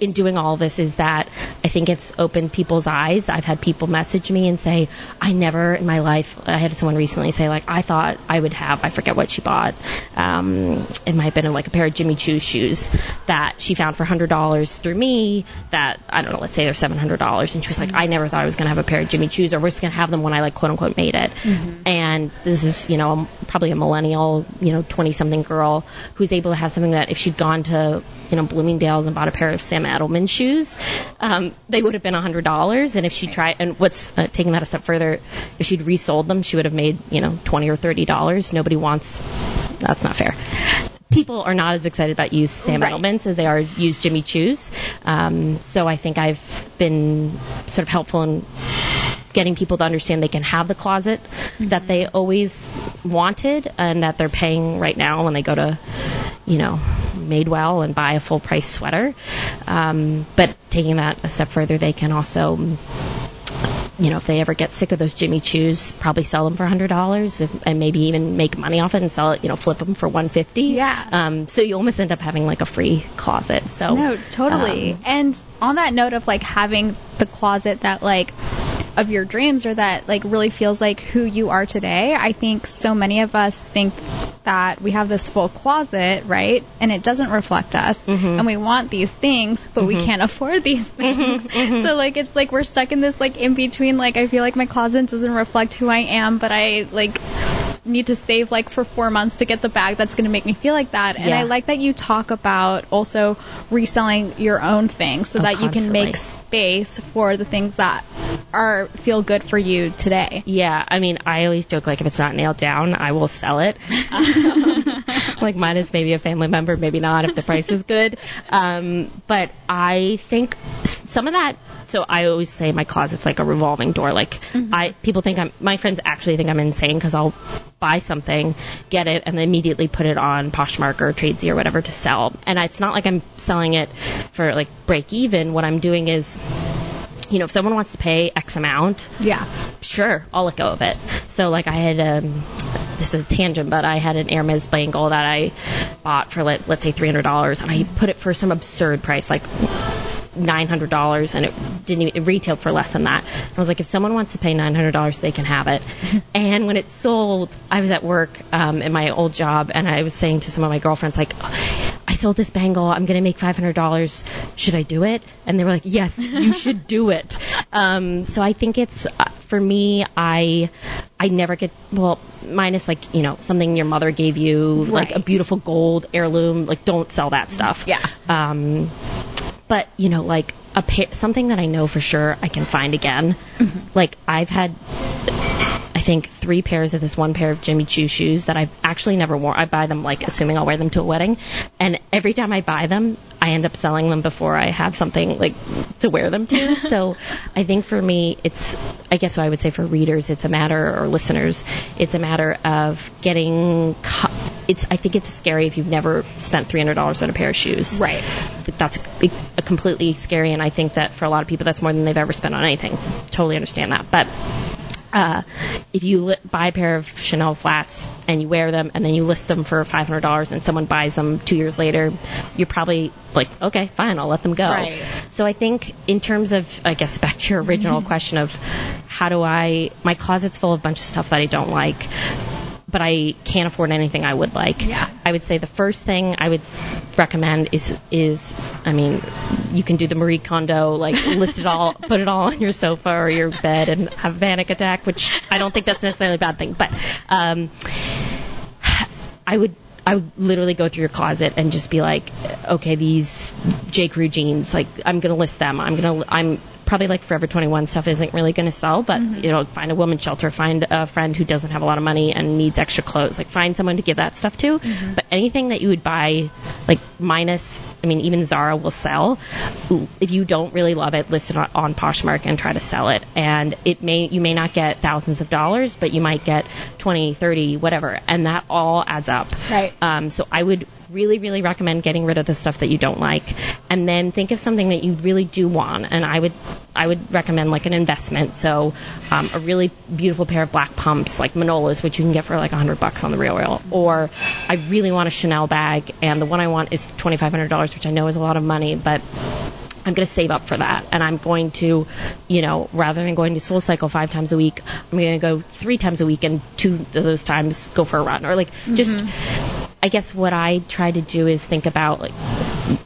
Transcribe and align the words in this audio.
in 0.00 0.12
doing 0.12 0.36
all 0.36 0.56
this 0.56 0.78
is 0.78 0.96
that 0.96 1.28
I 1.64 1.68
think 1.68 1.88
it's 1.88 2.12
opened 2.18 2.52
people's 2.52 2.86
eyes. 2.86 3.28
I've 3.28 3.44
had 3.44 3.60
people 3.60 3.88
message 3.88 4.30
me 4.30 4.48
and 4.48 4.58
say, 4.58 4.88
I 5.20 5.32
never 5.32 5.74
in 5.74 5.86
my 5.86 6.00
life, 6.00 6.38
I 6.46 6.58
had 6.58 6.76
someone 6.76 6.96
recently 6.96 7.32
say, 7.32 7.48
like, 7.48 7.64
I 7.66 7.82
thought 7.82 8.18
I 8.28 8.38
would 8.38 8.52
have, 8.52 8.84
I 8.84 8.90
forget 8.90 9.16
what 9.16 9.30
she 9.30 9.40
bought. 9.40 9.74
Um, 10.14 10.86
it 11.04 11.14
might 11.14 11.24
have 11.24 11.34
been 11.34 11.50
like 11.52 11.66
a 11.66 11.70
pair 11.70 11.86
of 11.86 11.94
Jimmy 11.94 12.14
Choo 12.14 12.38
shoes 12.38 12.88
that 13.26 13.56
she 13.58 13.74
found 13.74 13.96
for 13.96 14.04
$100 14.04 14.80
through 14.80 14.94
me 14.94 15.44
that, 15.70 16.00
I 16.08 16.22
don't 16.22 16.32
know, 16.32 16.40
let's 16.40 16.54
say 16.54 16.64
they're 16.64 16.72
$700. 16.72 17.54
And 17.54 17.64
she 17.64 17.68
was 17.68 17.78
like. 17.78 17.96
I 17.96 18.06
never 18.06 18.28
thought 18.28 18.42
I 18.42 18.44
was 18.44 18.56
going 18.56 18.66
to 18.66 18.68
have 18.68 18.78
a 18.78 18.86
pair 18.86 19.00
of 19.00 19.08
Jimmy 19.08 19.28
Choos 19.28 19.52
or 19.52 19.60
we're 19.60 19.68
just 19.68 19.80
going 19.80 19.90
to 19.90 19.96
have 19.96 20.10
them 20.10 20.22
when 20.22 20.32
I 20.32 20.40
like 20.40 20.54
quote 20.54 20.70
unquote 20.70 20.96
made 20.96 21.14
it. 21.14 21.30
Mm-hmm. 21.30 21.82
And 21.86 22.30
this 22.44 22.62
is, 22.62 22.90
you 22.90 22.98
know, 22.98 23.26
probably 23.48 23.70
a 23.70 23.76
millennial, 23.76 24.44
you 24.60 24.72
know, 24.72 24.84
20 24.86 25.12
something 25.12 25.42
girl 25.42 25.84
who's 26.14 26.32
able 26.32 26.50
to 26.50 26.56
have 26.56 26.72
something 26.72 26.92
that 26.92 27.10
if 27.10 27.18
she'd 27.18 27.36
gone 27.36 27.62
to, 27.64 28.02
you 28.30 28.36
know, 28.36 28.44
Bloomingdale's 28.44 29.06
and 29.06 29.14
bought 29.14 29.28
a 29.28 29.32
pair 29.32 29.50
of 29.50 29.62
Sam 29.76 29.84
Edelman 29.84 30.28
shoes, 30.28 30.76
um, 31.20 31.54
they 31.68 31.82
would 31.82 31.94
have 31.94 32.02
been 32.02 32.14
$100. 32.14 32.96
And 32.96 33.06
if 33.06 33.12
she 33.12 33.26
tried, 33.26 33.56
and 33.58 33.78
what's 33.78 34.16
uh, 34.16 34.26
taking 34.26 34.52
that 34.52 34.62
a 34.62 34.66
step 34.66 34.84
further, 34.84 35.20
if 35.58 35.66
she'd 35.66 35.82
resold 35.82 36.28
them, 36.28 36.42
she 36.42 36.56
would 36.56 36.64
have 36.64 36.74
made, 36.74 36.98
you 37.10 37.20
know, 37.20 37.38
20 37.44 37.68
or 37.68 37.76
$30. 37.76 38.52
Nobody 38.52 38.76
wants, 38.76 39.20
that's 39.80 40.02
not 40.02 40.16
fair 40.16 40.34
people 41.08 41.40
are 41.42 41.54
not 41.54 41.74
as 41.74 41.86
excited 41.86 42.12
about 42.12 42.32
used 42.32 42.52
Sam 42.52 42.82
right. 42.82 42.92
Edelmans 42.92 43.26
as 43.26 43.36
they 43.36 43.46
are 43.46 43.60
used 43.60 44.02
Jimmy 44.02 44.22
Choos. 44.22 44.70
Um, 45.02 45.60
so 45.60 45.86
I 45.86 45.96
think 45.96 46.18
I've 46.18 46.68
been 46.78 47.38
sort 47.66 47.84
of 47.84 47.88
helpful 47.88 48.22
in 48.24 48.44
getting 49.32 49.54
people 49.54 49.78
to 49.78 49.84
understand 49.84 50.22
they 50.22 50.28
can 50.28 50.42
have 50.42 50.66
the 50.66 50.74
closet 50.74 51.20
mm-hmm. 51.22 51.68
that 51.68 51.86
they 51.86 52.06
always 52.06 52.68
wanted 53.04 53.72
and 53.78 54.02
that 54.02 54.18
they're 54.18 54.28
paying 54.28 54.78
right 54.78 54.96
now 54.96 55.24
when 55.24 55.32
they 55.32 55.42
go 55.42 55.54
to, 55.54 55.78
you 56.44 56.58
know, 56.58 56.80
Madewell 57.26 57.84
and 57.84 57.94
buy 57.94 58.14
a 58.14 58.20
full 58.20 58.40
price 58.40 58.68
sweater. 58.68 59.14
Um, 59.66 60.26
but 60.36 60.56
taking 60.70 60.96
that 60.96 61.24
a 61.24 61.28
step 61.28 61.48
further, 61.48 61.78
they 61.78 61.92
can 61.92 62.12
also 62.12 62.56
you 63.98 64.10
know, 64.10 64.18
if 64.18 64.26
they 64.26 64.40
ever 64.40 64.52
get 64.52 64.72
sick 64.72 64.92
of 64.92 64.98
those 64.98 65.14
Jimmy 65.14 65.40
Choos, 65.40 65.98
probably 65.98 66.22
sell 66.22 66.44
them 66.44 66.56
for 66.56 66.64
a 66.64 66.68
hundred 66.68 66.88
dollars 66.88 67.40
and 67.40 67.78
maybe 67.78 68.00
even 68.08 68.36
make 68.36 68.58
money 68.58 68.80
off 68.80 68.94
it 68.94 69.00
and 69.02 69.10
sell 69.10 69.32
it, 69.32 69.42
you 69.42 69.48
know, 69.48 69.56
flip 69.56 69.78
them 69.78 69.94
for 69.94 70.06
150. 70.06 70.62
Yeah. 70.62 71.08
Um, 71.10 71.48
so 71.48 71.62
you 71.62 71.76
almost 71.76 71.98
end 71.98 72.12
up 72.12 72.20
having 72.20 72.46
like 72.46 72.60
a 72.60 72.66
free 72.66 73.06
closet. 73.16 73.70
So 73.70 73.94
No, 73.94 74.18
totally. 74.30 74.92
um, 74.92 75.00
and 75.04 75.42
on 75.62 75.76
that 75.76 75.94
note 75.94 76.12
of 76.12 76.26
like 76.26 76.42
having 76.42 76.94
the 77.18 77.26
closet 77.26 77.80
that 77.80 78.02
like 78.02 78.32
of 78.96 79.10
your 79.10 79.24
dreams 79.24 79.66
or 79.66 79.74
that 79.74 80.08
like 80.08 80.24
really 80.24 80.50
feels 80.50 80.80
like 80.80 81.00
who 81.00 81.22
you 81.22 81.50
are 81.50 81.66
today, 81.66 82.14
I 82.14 82.32
think 82.32 82.66
so 82.66 82.94
many 82.94 83.20
of 83.20 83.34
us 83.34 83.58
think 83.58 83.94
that 84.44 84.80
we 84.80 84.92
have 84.92 85.08
this 85.08 85.28
full 85.28 85.48
closet, 85.48 86.24
right? 86.26 86.64
And 86.80 86.90
it 86.90 87.02
doesn't 87.02 87.30
reflect 87.30 87.74
us. 87.74 88.04
Mm-hmm. 88.06 88.26
And 88.26 88.46
we 88.46 88.56
want 88.56 88.90
these 88.90 89.12
things, 89.12 89.64
but 89.74 89.86
we 89.86 90.02
can't 90.04 90.22
afford 90.22 90.64
these 90.64 90.86
things. 90.88 91.46
Mm-hmm. 91.46 91.82
So 91.82 91.94
like 91.94 92.16
it's 92.16 92.34
like 92.34 92.52
we're 92.52 92.64
stuck 92.64 92.92
in 92.92 93.00
this 93.00 93.20
like 93.20 93.36
in 93.36 93.54
between 93.54 93.98
like 93.98 94.16
I 94.16 94.28
feel 94.28 94.42
like 94.42 94.56
my 94.56 94.66
closet 94.66 95.06
doesn't 95.06 95.32
reflect 95.32 95.74
who 95.74 95.88
I 95.88 95.98
am, 95.98 96.38
but 96.38 96.52
I 96.52 96.86
like 96.90 97.18
need 97.86 98.08
to 98.08 98.16
save 98.16 98.50
like 98.50 98.68
for 98.68 98.84
four 98.84 99.10
months 99.10 99.36
to 99.36 99.44
get 99.44 99.62
the 99.62 99.68
bag 99.68 99.96
that's 99.96 100.14
going 100.14 100.24
to 100.24 100.30
make 100.30 100.44
me 100.44 100.52
feel 100.52 100.74
like 100.74 100.92
that. 100.92 101.16
And 101.16 101.26
Yeah. 101.26 101.40
I 101.40 101.42
like 101.44 101.66
that 101.66 101.78
you 101.78 101.92
talk 101.92 102.30
about 102.30 102.84
also 102.90 103.36
reselling 103.70 104.38
your 104.38 104.62
own 104.62 104.88
things 104.88 105.28
so 105.30 105.40
Oh, 105.40 105.42
that 105.42 105.60
you 105.60 105.70
can 105.70 105.92
make 105.92 106.16
space 106.16 106.98
for 106.98 107.36
the 107.36 107.44
things 107.44 107.76
that 107.76 108.04
are 108.52 108.88
feel 108.96 109.22
good 109.22 109.42
for 109.42 109.58
you 109.58 109.90
today. 109.90 110.42
Yeah, 110.46 110.84
I 110.86 110.98
mean, 110.98 111.18
I 111.26 111.44
always 111.44 111.66
joke 111.66 111.86
like 111.86 112.00
if 112.00 112.06
it's 112.06 112.18
not 112.18 112.34
nailed 112.34 112.56
down, 112.56 112.94
I 112.94 113.12
will 113.12 113.28
sell 113.28 113.60
it. 113.60 113.76
like 115.40 115.56
mine 115.56 115.76
is 115.76 115.92
maybe 115.92 116.12
a 116.12 116.18
family 116.18 116.48
member, 116.48 116.76
maybe 116.76 117.00
not 117.00 117.24
if 117.24 117.34
the 117.34 117.42
price 117.42 117.68
is 117.70 117.82
good. 117.82 118.18
Um, 118.50 119.10
but 119.26 119.50
I 119.68 120.18
think 120.22 120.56
some 120.84 121.26
of 121.26 121.34
that. 121.34 121.56
So 121.88 122.04
I 122.08 122.26
always 122.26 122.50
say 122.50 122.72
my 122.72 122.84
closet's 122.84 123.24
like 123.24 123.38
a 123.38 123.44
revolving 123.44 123.92
door. 123.92 124.12
Like 124.12 124.40
I, 124.54 124.94
people 125.02 125.22
think 125.22 125.38
I'm, 125.38 125.52
my 125.60 125.76
friends 125.76 126.00
actually 126.04 126.36
think 126.36 126.48
I'm 126.48 126.60
insane 126.60 126.96
because 126.96 127.14
I'll 127.14 127.34
buy 127.78 128.00
something, 128.00 128.54
get 128.90 129.06
it, 129.06 129.22
and 129.26 129.36
then 129.36 129.44
immediately 129.44 129.86
put 129.88 130.06
it 130.06 130.18
on 130.18 130.50
Poshmark 130.50 131.00
or 131.00 131.12
Tradesy 131.12 131.50
or 131.50 131.54
whatever 131.54 131.80
to 131.80 131.92
sell. 131.92 132.34
And 132.44 132.58
it's 132.58 132.80
not 132.80 132.92
like 132.94 133.06
I'm 133.06 133.22
selling 133.36 133.74
it 133.74 133.88
for 134.32 134.54
like 134.54 134.68
break 134.86 135.12
even. 135.12 135.52
What 135.52 135.64
I'm 135.64 135.78
doing 135.80 136.08
is 136.08 136.38
you 137.28 137.40
know, 137.40 137.46
if 137.46 137.50
someone 137.50 137.74
wants 137.74 137.90
to 137.90 137.98
pay 137.98 138.30
X 138.36 138.54
amount, 138.54 139.08
Yeah. 139.18 139.48
sure, 139.80 140.24
I'll 140.32 140.44
let 140.44 140.56
go 140.56 140.66
of 140.68 140.80
it. 140.80 140.96
So 141.28 141.48
like 141.48 141.66
I 141.66 141.72
had 141.72 141.98
um 142.00 142.44
this 142.98 143.12
is 143.14 143.22
a 143.22 143.24
tangent, 143.24 143.68
but 143.68 143.84
I 143.84 143.98
had 143.98 144.16
an 144.16 144.28
Hermes 144.28 144.66
bangle 144.68 145.10
that 145.10 145.24
I 145.24 145.52
bought 146.02 146.32
for 146.32 146.42
let, 146.44 146.68
let's 146.68 146.82
say 146.84 146.92
three 146.92 147.08
hundred 147.08 147.22
dollars 147.22 147.60
and 147.60 147.70
I 147.70 147.84
put 147.96 148.08
it 148.10 148.18
for 148.18 148.32
some 148.32 148.52
absurd 148.52 149.02
price, 149.02 149.28
like 149.28 149.42
nine 150.36 150.68
hundred 150.68 150.90
dollars 150.90 151.34
and 151.34 151.44
it 151.44 151.54
didn't 151.84 152.02
even 152.02 152.22
it 152.22 152.26
retailed 152.26 152.60
for 152.60 152.72
less 152.72 152.92
than 152.92 153.04
that. 153.04 153.24
I 153.24 153.60
was 153.60 153.68
like, 153.68 153.80
if 153.80 153.86
someone 153.86 154.14
wants 154.14 154.32
to 154.32 154.38
pay 154.38 154.54
nine 154.54 154.74
hundred 154.74 154.92
dollars 154.92 155.18
they 155.18 155.32
can 155.32 155.44
have 155.44 155.66
it. 155.68 155.82
and 156.34 156.66
when 156.66 156.76
it 156.76 156.90
sold, 156.90 157.54
I 157.70 157.80
was 157.80 157.90
at 157.90 158.04
work 158.04 158.40
um 158.52 158.82
in 158.82 158.92
my 158.92 159.10
old 159.10 159.32
job 159.32 159.70
and 159.74 159.88
I 159.88 160.02
was 160.02 160.14
saying 160.14 160.40
to 160.40 160.50
some 160.50 160.64
of 160.64 160.70
my 160.70 160.78
girlfriends 160.78 161.16
like 161.16 161.32
I 162.08 162.14
sold 162.14 162.36
this 162.36 162.50
bangle. 162.50 162.86
I'm 162.86 163.04
going 163.04 163.16
to 163.16 163.22
make 163.22 163.38
$500. 163.38 164.24
Should 164.56 164.74
I 164.74 164.82
do 164.82 165.02
it? 165.02 165.24
And 165.44 165.58
they 165.58 165.64
were 165.64 165.70
like, 165.70 165.82
yes, 165.84 166.18
you 166.18 166.52
should 166.64 166.86
do 166.86 167.10
it. 167.10 167.36
Um, 167.72 168.24
so 168.24 168.42
I 168.42 168.52
think 168.52 168.78
it's, 168.78 169.06
uh, 169.06 169.30
for 169.48 169.60
me, 169.60 170.04
I, 170.16 170.70
I 171.18 171.28
never 171.28 171.56
get, 171.56 171.72
well, 171.92 172.20
minus 172.44 172.88
like, 172.88 173.14
you 173.14 173.22
know, 173.22 173.38
something 173.40 173.76
your 173.76 173.86
mother 173.86 174.10
gave 174.12 174.36
you, 174.36 174.84
like 174.84 175.12
a 175.12 175.18
beautiful 175.18 175.56
gold 175.56 176.06
heirloom, 176.12 176.66
like 176.66 176.84
don't 176.84 177.10
sell 177.10 177.30
that 177.30 177.50
stuff. 177.50 177.84
Yeah. 177.86 178.04
Um, 178.28 178.90
but 179.68 179.88
you 179.96 180.08
know, 180.08 180.22
like 180.22 180.54
a 180.74 180.82
pair, 180.82 181.06
something 181.12 181.48
that 181.48 181.58
I 181.58 181.66
know 181.66 181.86
for 181.86 182.00
sure 182.00 182.36
I 182.40 182.48
can 182.48 182.64
find 182.66 182.94
again. 182.94 183.36
Mm-hmm. 183.58 183.88
Like 183.94 184.16
I've 184.28 184.48
had, 184.48 184.74
think 186.06 186.28
three 186.30 186.62
pairs 186.62 186.94
of 186.94 187.00
this 187.00 187.16
one 187.16 187.34
pair 187.34 187.50
of 187.50 187.60
Jimmy 187.60 187.84
Choo 187.84 188.06
shoes 188.06 188.44
that 188.46 188.56
I've 188.56 188.70
actually 188.84 189.16
never 189.16 189.36
worn. 189.36 189.56
I 189.58 189.64
buy 189.64 189.86
them 189.88 190.04
like 190.04 190.22
assuming 190.22 190.56
I'll 190.56 190.64
wear 190.64 190.76
them 190.76 190.88
to 190.90 191.00
a 191.00 191.04
wedding, 191.04 191.36
and 191.80 191.98
every 192.12 192.32
time 192.32 192.52
I 192.52 192.60
buy 192.60 192.86
them, 192.86 193.16
I 193.42 193.50
end 193.50 193.66
up 193.66 193.76
selling 193.76 194.08
them 194.08 194.22
before 194.22 194.56
I 194.56 194.70
have 194.70 194.96
something 194.96 195.38
like 195.38 195.54
to 196.00 196.08
wear 196.08 196.30
them 196.30 196.46
to. 196.46 196.76
so 196.92 197.16
I 197.54 197.64
think 197.64 197.84
for 197.84 198.00
me, 198.00 198.38
it's 198.44 198.76
I 199.10 199.16
guess 199.16 199.36
what 199.36 199.44
I 199.44 199.48
would 199.48 199.60
say 199.60 199.70
for 199.70 199.84
readers, 199.84 200.30
it's 200.30 200.44
a 200.44 200.48
matter 200.48 200.96
or 201.02 201.08
listeners, 201.08 201.64
it's 201.98 202.14
a 202.14 202.18
matter 202.20 202.56
of 202.64 203.10
getting. 203.20 203.94
Co- 204.02 204.32
it's 204.68 204.86
I 204.90 204.96
think 204.96 205.16
it's 205.16 205.28
scary 205.28 205.66
if 205.66 205.76
you've 205.76 205.86
never 205.88 206.24
spent 206.38 206.68
three 206.68 206.80
hundred 206.80 206.94
dollars 206.94 207.22
on 207.22 207.30
a 207.30 207.32
pair 207.32 207.50
of 207.50 207.56
shoes 207.56 208.00
Right. 208.00 208.24
that's 208.78 208.98
a, 209.22 209.30
a 209.58 209.62
completely 209.62 210.12
scary 210.12 210.52
and 210.52 210.60
I 210.60 210.70
think 210.70 210.94
that 210.94 211.14
for 211.14 211.24
a 211.24 211.28
lot 211.28 211.42
of 211.42 211.48
people 211.48 211.64
that's 211.66 211.80
more 211.82 211.92
than 211.92 212.04
they've 212.04 212.16
ever 212.16 212.32
spent 212.32 212.52
on 212.54 212.64
anything. 212.64 212.98
Totally 213.30 213.54
understand 213.54 213.92
that. 213.92 214.06
But 214.10 214.26
uh, 215.16 215.42
if 215.94 216.04
you 216.04 216.26
li- 216.26 216.36
buy 216.44 216.66
a 216.66 216.72
pair 216.72 216.96
of 216.96 217.08
Chanel 217.18 217.54
flats 217.54 218.06
and 218.28 218.42
you 218.42 218.48
wear 218.48 218.70
them 218.70 218.90
and 218.92 219.02
then 219.02 219.14
you 219.14 219.24
list 219.24 219.48
them 219.48 219.64
for 219.64 219.82
$500 219.82 220.52
and 220.52 220.62
someone 220.62 220.84
buys 220.84 221.14
them 221.14 221.38
two 221.38 221.56
years 221.56 221.78
later, 221.78 222.12
you're 222.54 222.66
probably 222.66 223.14
like, 223.34 223.48
okay, 223.62 223.86
fine, 223.86 224.18
I'll 224.18 224.28
let 224.28 224.42
them 224.42 224.52
go. 224.52 224.68
Right. 224.68 225.02
So 225.30 225.46
I 225.46 225.54
think 225.54 225.94
in 226.06 226.20
terms 226.20 226.52
of, 226.52 226.82
I 226.84 226.92
guess 226.92 227.16
back 227.26 227.38
to 227.38 227.54
your 227.54 227.62
original 227.62 228.02
question 228.02 228.36
of 228.36 228.54
how 228.54 229.30
do 229.30 229.40
I, 229.42 229.90
my 230.04 230.14
closet's 230.14 230.58
full 230.58 230.74
of 230.74 230.80
a 230.80 230.82
bunch 230.82 230.98
of 230.98 231.06
stuff 231.06 231.30
that 231.30 231.40
I 231.40 231.46
don't 231.46 231.70
like. 231.70 231.96
But 232.96 233.02
I 233.02 233.34
can't 233.44 233.66
afford 233.66 233.92
anything 233.92 234.24
I 234.24 234.32
would 234.32 234.54
like. 234.54 234.82
Yeah. 234.82 235.10
I 235.22 235.30
would 235.30 235.44
say 235.44 235.58
the 235.58 235.66
first 235.66 236.02
thing 236.02 236.34
I 236.38 236.48
would 236.48 236.62
recommend 237.18 237.68
is 237.72 237.94
is 238.10 238.54
I 238.86 238.94
mean 238.94 239.22
you 239.70 239.82
can 239.82 239.96
do 239.96 240.06
the 240.06 240.14
Marie 240.14 240.38
Kondo 240.38 240.92
like 240.92 241.14
list 241.36 241.58
it 241.58 241.66
all, 241.66 241.92
put 241.92 242.22
it 242.22 242.26
all 242.26 242.44
on 242.44 242.58
your 242.58 242.72
sofa 242.72 243.14
or 243.14 243.28
your 243.28 243.50
bed 243.50 243.90
and 243.90 244.08
have 244.14 244.38
a 244.38 244.40
panic 244.40 244.70
attack, 244.70 245.04
which 245.04 245.30
I 245.50 245.58
don't 245.58 245.74
think 245.74 245.84
that's 245.84 246.02
necessarily 246.02 246.36
a 246.36 246.38
bad 246.38 246.56
thing, 246.56 246.72
but 246.72 246.90
um, 247.28 247.70
I 249.46 249.58
would 249.58 249.76
I 250.06 250.14
would 250.14 250.32
literally 250.38 250.72
go 250.72 250.88
through 250.88 251.02
your 251.02 251.10
closet 251.10 251.52
and 251.58 251.72
just 251.72 251.90
be 251.90 252.00
like, 252.00 252.30
okay, 252.64 252.94
these 252.94 253.52
J 253.90 254.08
Crew 254.08 254.30
jeans, 254.30 254.72
like 254.72 254.86
I'm 255.04 255.20
gonna 255.20 255.36
list 255.36 255.58
them. 255.58 255.80
I'm 255.80 255.96
gonna 255.96 256.24
I'm 256.28 256.62
probably 256.86 257.08
like 257.08 257.22
Forever 257.22 257.46
21 257.46 257.86
stuff 257.86 258.08
isn't 258.08 258.32
really 258.32 258.52
gonna 258.52 258.72
sell, 258.72 259.02
but 259.02 259.20
you 259.20 259.50
know, 259.50 259.64
find 259.64 259.90
a 259.90 259.94
women's 259.94 260.22
shelter, 260.22 260.50
find 260.50 260.86
a 260.88 261.06
friend 261.06 261.36
who 261.36 261.44
doesn't 261.44 261.70
have 261.70 261.82
a 261.82 261.84
lot 261.84 261.98
of 261.98 262.04
money 262.04 262.32
and 262.32 262.56
needs 262.56 262.78
extra 262.78 263.02
clothes, 263.02 263.38
like 263.38 263.48
find 263.48 263.76
someone 263.76 263.96
to 263.96 264.02
give 264.02 264.16
that 264.16 264.36
stuff 264.36 264.56
to. 264.58 264.78
But 265.14 265.24
anything 265.30 265.68
that 265.68 265.80
you 265.80 265.88
would 265.88 266.02
buy, 266.02 266.50
like 266.88 267.00
minus, 267.18 267.80
I 268.02 268.06
mean, 268.06 268.20
even 268.20 268.44
Zara 268.46 268.76
will 268.76 268.90
sell. 268.90 269.38
If 270.20 270.30
you 270.30 270.44
don't 270.44 270.72
really 270.72 270.94
love 270.94 271.14
it, 271.14 271.28
list 271.30 271.50
it 271.50 271.56
on, 271.56 271.70
on 271.74 271.94
Poshmark 271.94 272.46
and 272.46 272.58
try 272.58 272.72
to 272.72 272.80
sell 272.80 273.08
it. 273.08 273.24
And 273.34 273.76
it 273.84 274.02
may 274.02 274.28
you 274.28 274.40
may 274.40 274.54
not 274.54 274.72
get 274.72 275.02
thousands 275.02 275.40
of 275.40 275.50
dollars, 275.50 275.96
but 275.96 276.12
you 276.12 276.20
might 276.20 276.44
get 276.44 276.66
20, 276.98 277.34
30, 277.34 277.76
whatever, 277.76 278.20
and 278.28 278.46
that 278.46 278.64
all 278.70 279.02
adds 279.06 279.28
up. 279.28 279.48
Right. 279.70 279.92
Um, 280.00 280.30
so 280.30 280.46
I 280.50 280.62
would 280.62 280.86
really, 281.10 281.38
really 281.38 281.62
recommend 281.62 282.02
getting 282.02 282.24
rid 282.24 282.38
of 282.38 282.46
the 282.46 282.54
stuff 282.54 282.78
that 282.78 282.88
you 282.88 282.98
don't 282.98 283.20
like, 283.20 283.54
and 283.90 284.08
then 284.08 284.32
think 284.32 284.50
of 284.50 284.60
something 284.60 284.88
that 284.88 285.04
you 285.04 285.14
really 285.14 285.44
do 285.44 285.68
want. 285.68 286.06
And 286.10 286.24
I 286.24 286.38
would, 286.38 286.52
I 286.94 287.06
would 287.06 287.32
recommend 287.32 287.70
like 287.70 287.86
an 287.86 287.92
investment. 287.92 288.54
So 288.54 288.94
um, 289.30 289.48
a 289.54 289.58
really 289.58 289.90
beautiful 290.14 290.46
pair 290.46 290.62
of 290.62 290.72
black 290.72 290.96
pumps, 290.96 291.38
like 291.38 291.54
Manolos, 291.54 292.02
which 292.02 292.18
you 292.18 292.24
can 292.24 292.32
get 292.32 292.44
for 292.44 292.56
like 292.56 292.72
a 292.72 292.76
hundred 292.76 293.00
bucks 293.00 293.24
on 293.24 293.30
the 293.30 293.38
real 293.38 293.56
real. 293.56 293.82
Or 293.90 294.30
I 294.68 294.74
really 294.88 295.12
want 295.12 295.26
a 295.26 295.30
Chanel 295.30 295.66
bag, 295.66 296.14
and 296.22 296.40
the 296.40 296.46
one 296.46 296.60
I 296.60 296.68
want 296.68 296.92
is 296.92 297.08
twenty 297.16 297.36
five 297.36 297.52
hundred 297.52 297.68
dollars, 297.68 297.94
which 297.94 298.06
I 298.06 298.10
know 298.10 298.26
is 298.26 298.36
a 298.36 298.40
lot 298.40 298.56
of 298.56 298.62
money, 298.62 298.96
but 298.96 299.22
I'm 300.04 300.14
going 300.14 300.24
to 300.24 300.32
save 300.32 300.52
up 300.52 300.68
for 300.68 300.76
that. 300.76 301.04
And 301.10 301.20
I'm 301.20 301.36
going 301.36 301.72
to, 301.72 302.06
you 302.46 302.62
know, 302.62 302.88
rather 302.92 303.24
than 303.24 303.34
going 303.34 303.54
to 303.54 303.60
Soul 303.60 303.80
Cycle 303.80 304.08
five 304.08 304.30
times 304.30 304.52
a 304.52 304.56
week, 304.56 304.80
I'm 304.86 305.18
going 305.18 305.32
to 305.32 305.38
go 305.40 305.60
three 305.60 305.98
times 305.98 306.20
a 306.20 306.26
week 306.26 306.44
and 306.44 306.62
two 306.76 306.94
of 306.94 307.12
those 307.12 307.42
times 307.42 307.88
go 307.88 308.04
for 308.04 308.18
a 308.18 308.22
run. 308.22 308.46
Or 308.46 308.54
like 308.54 308.70
just, 308.94 309.18
I 310.02 310.08
guess 310.08 310.34
what 310.34 310.52
I 310.52 310.78
try 310.80 311.10
to 311.10 311.20
do 311.20 311.46
is 311.46 311.64
think 311.64 311.86
about 311.86 312.20
like 312.20 312.32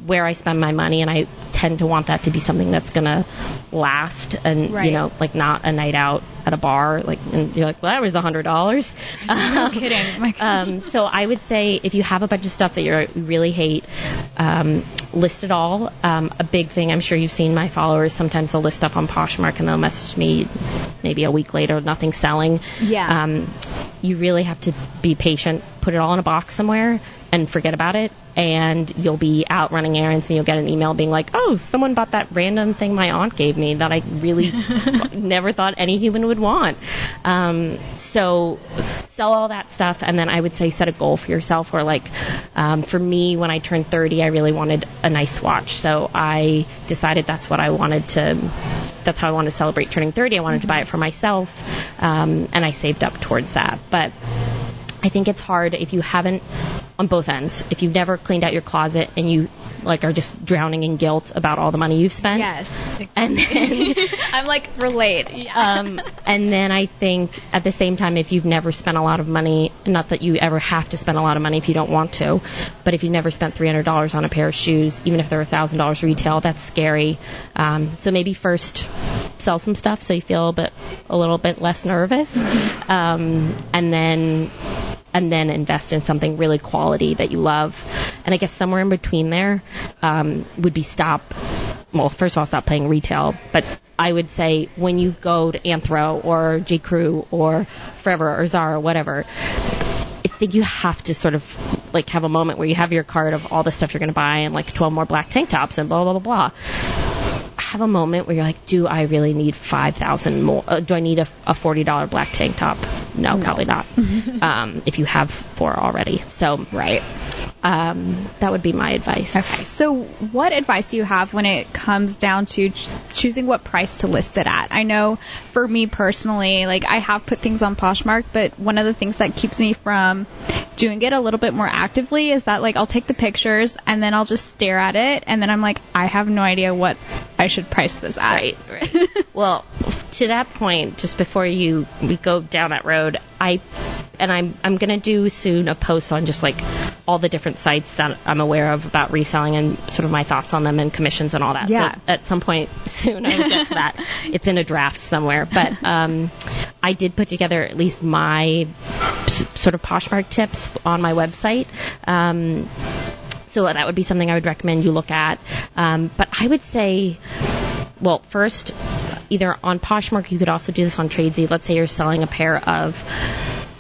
where 0.05 0.27
I 0.27 0.33
spend 0.33 0.61
my 0.61 0.73
money. 0.73 1.03
And 1.03 1.11
I 1.11 1.27
tend 1.53 1.79
to 1.79 1.87
want 1.87 2.09
that 2.09 2.25
to 2.25 2.31
be 2.31 2.41
something 2.41 2.71
that's 2.71 2.91
going 2.91 3.05
to 3.05 3.25
last 3.73 4.35
and, 4.45 4.71
you 4.85 4.91
know, 4.93 5.13
like 5.21 5.35
not 5.35 5.65
a 5.65 5.73
night 5.73 5.95
out 5.95 6.23
at 6.45 6.53
a 6.53 6.57
bar. 6.57 7.03
Like, 7.03 7.21
and 7.33 7.55
you're 7.55 7.67
like, 7.67 7.83
well, 7.83 7.93
that 7.93 8.01
was 8.01 8.15
a 8.15 8.21
hundred 8.21 8.43
dollars. 8.43 8.95
No 9.29 9.71
kidding. 9.73 10.05
My 10.21 10.33
God. 10.33 10.69
Um, 10.69 10.81
so 10.81 11.05
I 11.05 11.25
would 11.25 11.43
say 11.43 11.81
if 11.83 11.95
you 11.95 12.03
have 12.03 12.23
a 12.23 12.29
bunch 12.29 12.45
of 12.45 12.53
stuff 12.53 12.75
that 12.75 12.83
you 12.83 13.07
really 13.15 13.53
hate, 13.53 13.85
um, 14.37 14.85
list 15.13 15.45
it 15.45 15.53
all. 15.53 15.93
Um, 16.03 16.33
a 16.39 16.45
big 16.45 16.71
thing, 16.71 16.93
I'm 16.93 17.01
sure 17.01 17.17
you've 17.17 17.33
seen 17.33 17.55
my 17.55 17.69
followers, 17.69 18.13
sometimes 18.13 18.53
they'll 18.53 18.63
list 18.63 18.79
stuff 18.79 18.97
on 18.97 19.09
Poshmark 19.09 19.59
and 19.59 19.69
they'll 19.69 19.79
message 19.79 20.17
me 20.17 20.49
maybe 21.03 21.25
a 21.25 21.31
week 21.31 21.55
later, 21.55 21.81
nothing 21.81 22.13
selling. 22.13 22.61
Yeah. 22.81 23.23
You 24.03 24.17
really 24.17 24.45
have 24.45 24.61
to 24.63 24.73
be 25.03 25.15
patient, 25.15 25.63
put 25.81 25.95
it 25.95 25.99
all 25.99 26.13
in 26.15 26.19
a 26.19 26.23
box 26.23 26.55
somewhere 26.55 27.01
and 27.33 27.49
forget 27.49 27.75
about 27.75 27.97
it. 27.97 28.13
And 28.37 28.93
you'll 28.97 29.17
be 29.17 29.45
out 29.49 29.73
running 29.73 29.99
errands 29.99 30.29
and 30.31 30.37
you'll 30.37 30.45
get 30.45 30.59
an 30.59 30.69
email 30.69 30.95
being 30.95 31.11
like, 31.11 31.31
oh, 31.35 31.57
someone 31.57 31.95
bought 31.95 32.13
that 32.13 32.29
random 32.33 32.75
thing 32.75 32.95
my 32.95 33.11
aunt 33.11 33.37
gave 33.37 33.57
me 33.57 33.75
that 33.75 33.93
I 33.93 34.03
really 34.07 34.53
never 35.13 35.53
thought 35.53 35.75
any 35.77 35.99
human 35.99 36.27
would 36.27 36.39
want. 36.39 36.79
Um, 37.25 37.79
so 37.97 38.59
sell 39.07 39.33
all 39.33 39.49
that 39.49 39.71
stuff 39.71 39.99
and 40.03 40.19
then 40.19 40.29
I 40.29 40.41
would 40.41 40.55
say 40.55 40.71
set 40.71 40.89
a 40.89 40.93
goal 40.93 41.17
for 41.17 41.31
yourself 41.31 41.75
or 41.75 41.83
like 41.83 42.09
um, 42.55 42.83
for 42.83 42.99
me 42.99 43.37
when 43.37 43.51
I 43.51 43.59
turned 43.59 43.91
30 43.91 44.23
I 44.23 44.27
really 44.29 44.53
wanted 44.53 44.87
a 45.03 45.11
nice 45.11 45.43
watch 45.43 45.73
so 45.73 46.11
I 46.15 46.67
decided 46.87 47.27
that's 47.27 47.51
what 47.51 47.61
I 47.61 47.71
wanted 47.71 48.09
to 48.11 48.51
that's 49.05 49.19
how 49.19 49.29
I 49.29 49.33
wanted 49.33 49.51
to 49.51 49.57
celebrate 49.57 49.91
turning 49.91 50.13
30. 50.13 50.39
I 50.39 50.43
wanted 50.43 50.63
to 50.63 50.67
buy 50.67 50.81
it 50.81 50.89
for 50.89 50.97
myself, 50.97 51.51
um, 51.99 52.49
and 52.53 52.65
I 52.65 52.71
saved 52.71 53.05
up 53.05 53.21
towards 53.21 53.55
that. 53.55 53.79
But 53.91 54.13
I 55.03 55.09
think 55.09 55.29
it's 55.29 55.41
hard 55.41 55.75
if 55.75 55.93
you 55.93 56.01
haven't 56.01 56.43
on 56.99 57.07
both 57.07 57.29
ends. 57.29 57.65
If 57.71 57.83
you've 57.83 57.95
never 57.95 58.19
cleaned 58.19 58.45
out 58.45 58.53
your 58.53 58.63
closet 58.63 59.11
and 59.17 59.31
you 59.31 59.49
like 59.85 60.05
are 60.05 60.13
just 60.13 60.45
drowning 60.45 60.83
in 60.83 60.97
guilt 60.97 61.33
about 61.35 61.59
all 61.59 61.71
the 61.71 61.79
money 61.79 62.01
you've 62.01 62.13
spent. 62.13 62.41
Yes. 62.41 62.73
And 63.17 63.39
then 63.39 63.95
I'm 64.33 64.47
like 64.47 64.69
relate. 64.77 65.31
Yeah. 65.31 65.55
um, 65.81 66.01
and 66.27 66.53
then 66.53 66.73
I 66.73 66.87
think 66.87 67.41
at 67.53 67.65
the 67.65 67.73
same 67.73 67.97
time, 67.97 68.17
if 68.17 68.33
you've 68.33 68.45
never 68.45 68.73
spent 68.73 68.97
a 68.97 69.03
lot 69.03 69.21
of 69.21 69.29
money, 69.29 69.73
not 69.87 70.11
that 70.11 70.23
you 70.23 70.37
ever 70.37 70.59
have 70.59 70.89
to 70.91 70.97
spend 70.97 71.19
a 71.19 71.23
lot 71.23 71.37
of 71.37 71.43
money 71.43 71.59
if 71.59 71.69
you 71.69 71.75
don't 71.75 71.91
want 71.91 72.15
to, 72.15 72.41
but 72.85 72.95
if 72.95 73.03
you've 73.03 73.13
never 73.13 73.31
spent 73.31 73.55
$300 73.55 74.15
on 74.15 74.25
a 74.25 74.29
pair 74.29 74.49
of 74.49 74.55
shoes, 74.55 75.01
even 75.05 75.21
if 75.21 75.29
they're 75.29 75.45
$1,000 75.45 76.03
retail, 76.03 76.41
that's 76.41 76.63
scary. 76.63 77.19
Um, 77.57 77.95
so 77.97 78.11
maybe 78.11 78.35
first 78.35 78.89
sell 79.39 79.59
some 79.59 79.75
stuff 79.75 80.03
so 80.03 80.15
you 80.15 80.21
feel 80.21 80.49
a 80.49 80.53
bit, 80.53 80.73
a 81.09 81.17
little 81.17 81.39
bit 81.39 81.61
less 81.61 81.85
nervous, 81.85 82.37
um, 82.37 83.57
and 83.73 83.93
then 83.93 84.51
and 85.13 85.33
then 85.33 85.51
invest 85.51 85.93
in 85.93 86.03
something 86.03 86.37
really 86.37 86.59
quality 86.59 87.15
that 87.15 87.31
you 87.31 87.39
love. 87.39 87.85
And 88.25 88.35
I 88.35 88.39
guess 88.39 88.53
somewhere 88.53 88.81
in 88.81 88.89
between 88.89 89.31
there 89.31 89.63
um, 90.03 90.47
would 90.59 90.75
be 90.75 90.83
stop. 90.83 91.35
Well, 91.93 92.09
first 92.09 92.37
of 92.37 92.39
all, 92.41 92.47
stop 92.47 92.67
playing 92.67 92.89
retail. 92.89 93.35
But 93.53 93.65
I 93.99 94.13
would 94.13 94.31
say 94.31 94.69
when 94.77 94.99
you 94.99 95.15
go 95.21 95.51
to 95.51 95.59
Anthro 95.59 96.25
or 96.25 96.61
J. 96.61 96.79
Crew 96.79 97.27
or 97.31 97.67
Forever 97.99 98.41
or 98.41 98.47
Zara 98.47 98.77
or 98.77 98.81
whatever, 98.81 99.25
I 99.27 100.29
think 100.29 100.55
you 100.55 100.63
have 100.63 101.03
to 101.05 101.15
sort 101.15 101.35
of 101.35 101.45
like 101.93 102.09
have 102.11 102.25
a 102.25 102.29
moment 102.29 102.59
where 102.59 102.69
you 102.69 102.75
have 102.75 102.93
your 102.93 103.05
cart 103.05 103.35
of 103.35 103.53
all 103.53 103.63
the 103.63 103.73
stuff 103.73 103.93
you're 103.93 103.99
going 103.99 104.09
to 104.09 104.15
buy 104.15 104.39
and 104.39 104.55
like 104.55 104.73
12 104.73 104.93
more 104.93 105.05
black 105.05 105.29
tank 105.29 105.51
tops 105.51 105.79
and 105.79 105.89
blah 105.89 106.03
blah 106.05 106.19
blah 106.19 106.21
blah. 106.21 106.51
Have 107.57 107.83
a 107.83 107.89
moment 107.89 108.27
where 108.27 108.37
you're 108.37 108.45
like, 108.45 108.65
do 108.67 108.87
I 108.87 109.03
really 109.03 109.33
need 109.33 109.55
5,000 109.55 110.43
more? 110.43 110.65
Uh, 110.67 110.81
do 110.81 110.95
I 110.95 111.01
need 111.01 111.21
a, 111.21 111.27
a 111.47 111.53
$40 111.53 112.11
black 112.11 112.33
tank 112.33 112.57
top? 112.57 112.79
No, 113.15 113.39
probably 113.39 113.65
not. 113.65 113.87
um, 114.43 114.83
if 114.87 114.99
you 114.99 115.05
have 115.05 115.31
four 115.55 115.79
already. 115.79 116.23
So, 116.29 116.67
right. 116.71 117.05
Um, 117.63 118.29
that 118.41 118.53
would 118.53 118.63
be 118.63 118.73
my 118.73 118.93
advice. 118.93 119.37
Okay. 119.37 119.65
So, 119.65 120.03
what 120.03 120.53
advice 120.53 120.89
do 120.89 120.97
you 120.97 121.05
have 121.05 121.35
when 121.35 121.45
it 121.45 121.73
comes 121.73 122.17
down 122.17 122.47
to 122.47 122.71
ch- 122.71 122.89
choosing 123.13 123.47
what 123.47 123.65
price 123.65 123.97
to 123.97 124.07
list 124.07 124.39
it 124.39 124.47
at? 124.47 124.69
I 124.71 124.83
know 124.83 125.19
for 125.53 125.67
me 125.67 125.87
personally, 125.87 126.67
like 126.67 126.87
I 126.87 126.97
have 126.97 127.27
put 127.27 127.41
things 127.41 127.63
on 127.63 127.77
Poshmark, 127.77 128.25
but 128.33 128.59
one 128.59 128.79
of 128.79 128.87
the 128.87 128.95
things 128.95 129.19
that 129.19 129.37
keeps 129.37 129.61
me 129.61 129.75
from 129.75 130.27
doing 130.77 131.03
it 131.03 131.13
a 131.13 131.21
little 131.21 131.39
bit 131.39 131.53
more 131.53 131.69
actively 131.69 132.31
is 132.31 132.45
that 132.45 132.63
like 132.63 132.77
I'll 132.77 132.87
take 132.87 133.07
the 133.07 133.15
pictures 133.15 133.77
and 133.87 134.03
then 134.03 134.15
I'll 134.15 134.25
just 134.25 134.47
stare 134.47 134.79
at 134.79 134.97
it 134.97 135.25
and 135.27 135.43
then 135.43 135.51
I'm 135.51 135.61
like 135.61 135.81
I 135.95 136.07
have 136.07 136.29
no 136.29 136.41
idea 136.41 136.75
what 136.75 136.97
I 137.39 137.49
should 137.49 137.69
price 137.69 137.93
this 137.93 138.17
at. 138.17 138.35
Right, 138.35 138.59
right. 138.71 139.09
well, 139.35 139.67
to 140.13 140.29
that 140.29 140.49
point, 140.51 140.97
just 140.97 141.19
before 141.19 141.47
you 141.47 141.87
we 142.03 142.17
go 142.17 142.41
down 142.41 142.71
that 142.71 142.87
road, 142.87 143.19
I 143.39 143.61
and 144.21 144.31
I'm 144.31 144.57
I'm 144.63 144.77
gonna 144.77 145.01
do 145.01 145.29
soon 145.29 145.69
a 145.69 145.75
post 145.75 146.13
on 146.13 146.27
just 146.27 146.43
like 146.43 146.63
all 147.09 147.19
the 147.19 147.29
different 147.29 147.59
sites 147.59 147.97
that 147.97 148.19
I'm 148.25 148.41
aware 148.41 148.73
of 148.73 148.87
about 148.87 149.11
reselling 149.13 149.57
and 149.57 149.79
sort 149.91 150.05
of 150.05 150.11
my 150.11 150.23
thoughts 150.25 150.55
on 150.55 150.63
them 150.63 150.79
and 150.79 150.93
commissions 150.93 151.35
and 151.35 151.43
all 151.43 151.55
that. 151.55 151.69
Yeah. 151.69 151.95
So 151.95 152.01
at 152.07 152.27
some 152.27 152.41
point 152.41 152.71
soon 152.87 153.27
I 153.27 153.37
will 153.37 153.49
get 153.49 153.69
to 153.69 153.75
that. 153.75 154.07
It's 154.25 154.47
in 154.47 154.59
a 154.59 154.65
draft 154.65 155.01
somewhere, 155.01 155.47
but 155.47 155.83
um, 155.83 156.31
I 156.83 156.93
did 156.93 157.17
put 157.17 157.29
together 157.29 157.63
at 157.63 157.77
least 157.77 158.03
my 158.03 158.69
sort 159.55 159.75
of 159.75 159.83
Poshmark 159.83 160.29
tips 160.29 160.71
on 160.85 161.01
my 161.01 161.13
website. 161.13 161.67
Um, 162.07 162.69
so 163.49 163.65
that 163.65 163.87
would 163.87 163.95
be 163.95 164.05
something 164.05 164.31
I 164.31 164.35
would 164.35 164.47
recommend 164.47 164.85
you 164.85 164.93
look 164.93 165.11
at. 165.11 165.41
Um, 165.77 166.11
but 166.17 166.29
I 166.33 166.47
would 166.47 166.63
say, 166.63 167.19
well, 168.01 168.21
first, 168.29 168.73
either 169.29 169.57
on 169.63 169.81
Poshmark, 169.81 170.31
you 170.31 170.39
could 170.39 170.49
also 170.49 170.73
do 170.73 170.85
this 170.85 170.99
on 170.99 171.09
Tradesy. 171.09 171.51
Let's 171.51 171.67
say 171.67 171.75
you're 171.75 171.87
selling 171.87 172.23
a 172.23 172.27
pair 172.27 172.57
of, 172.57 173.03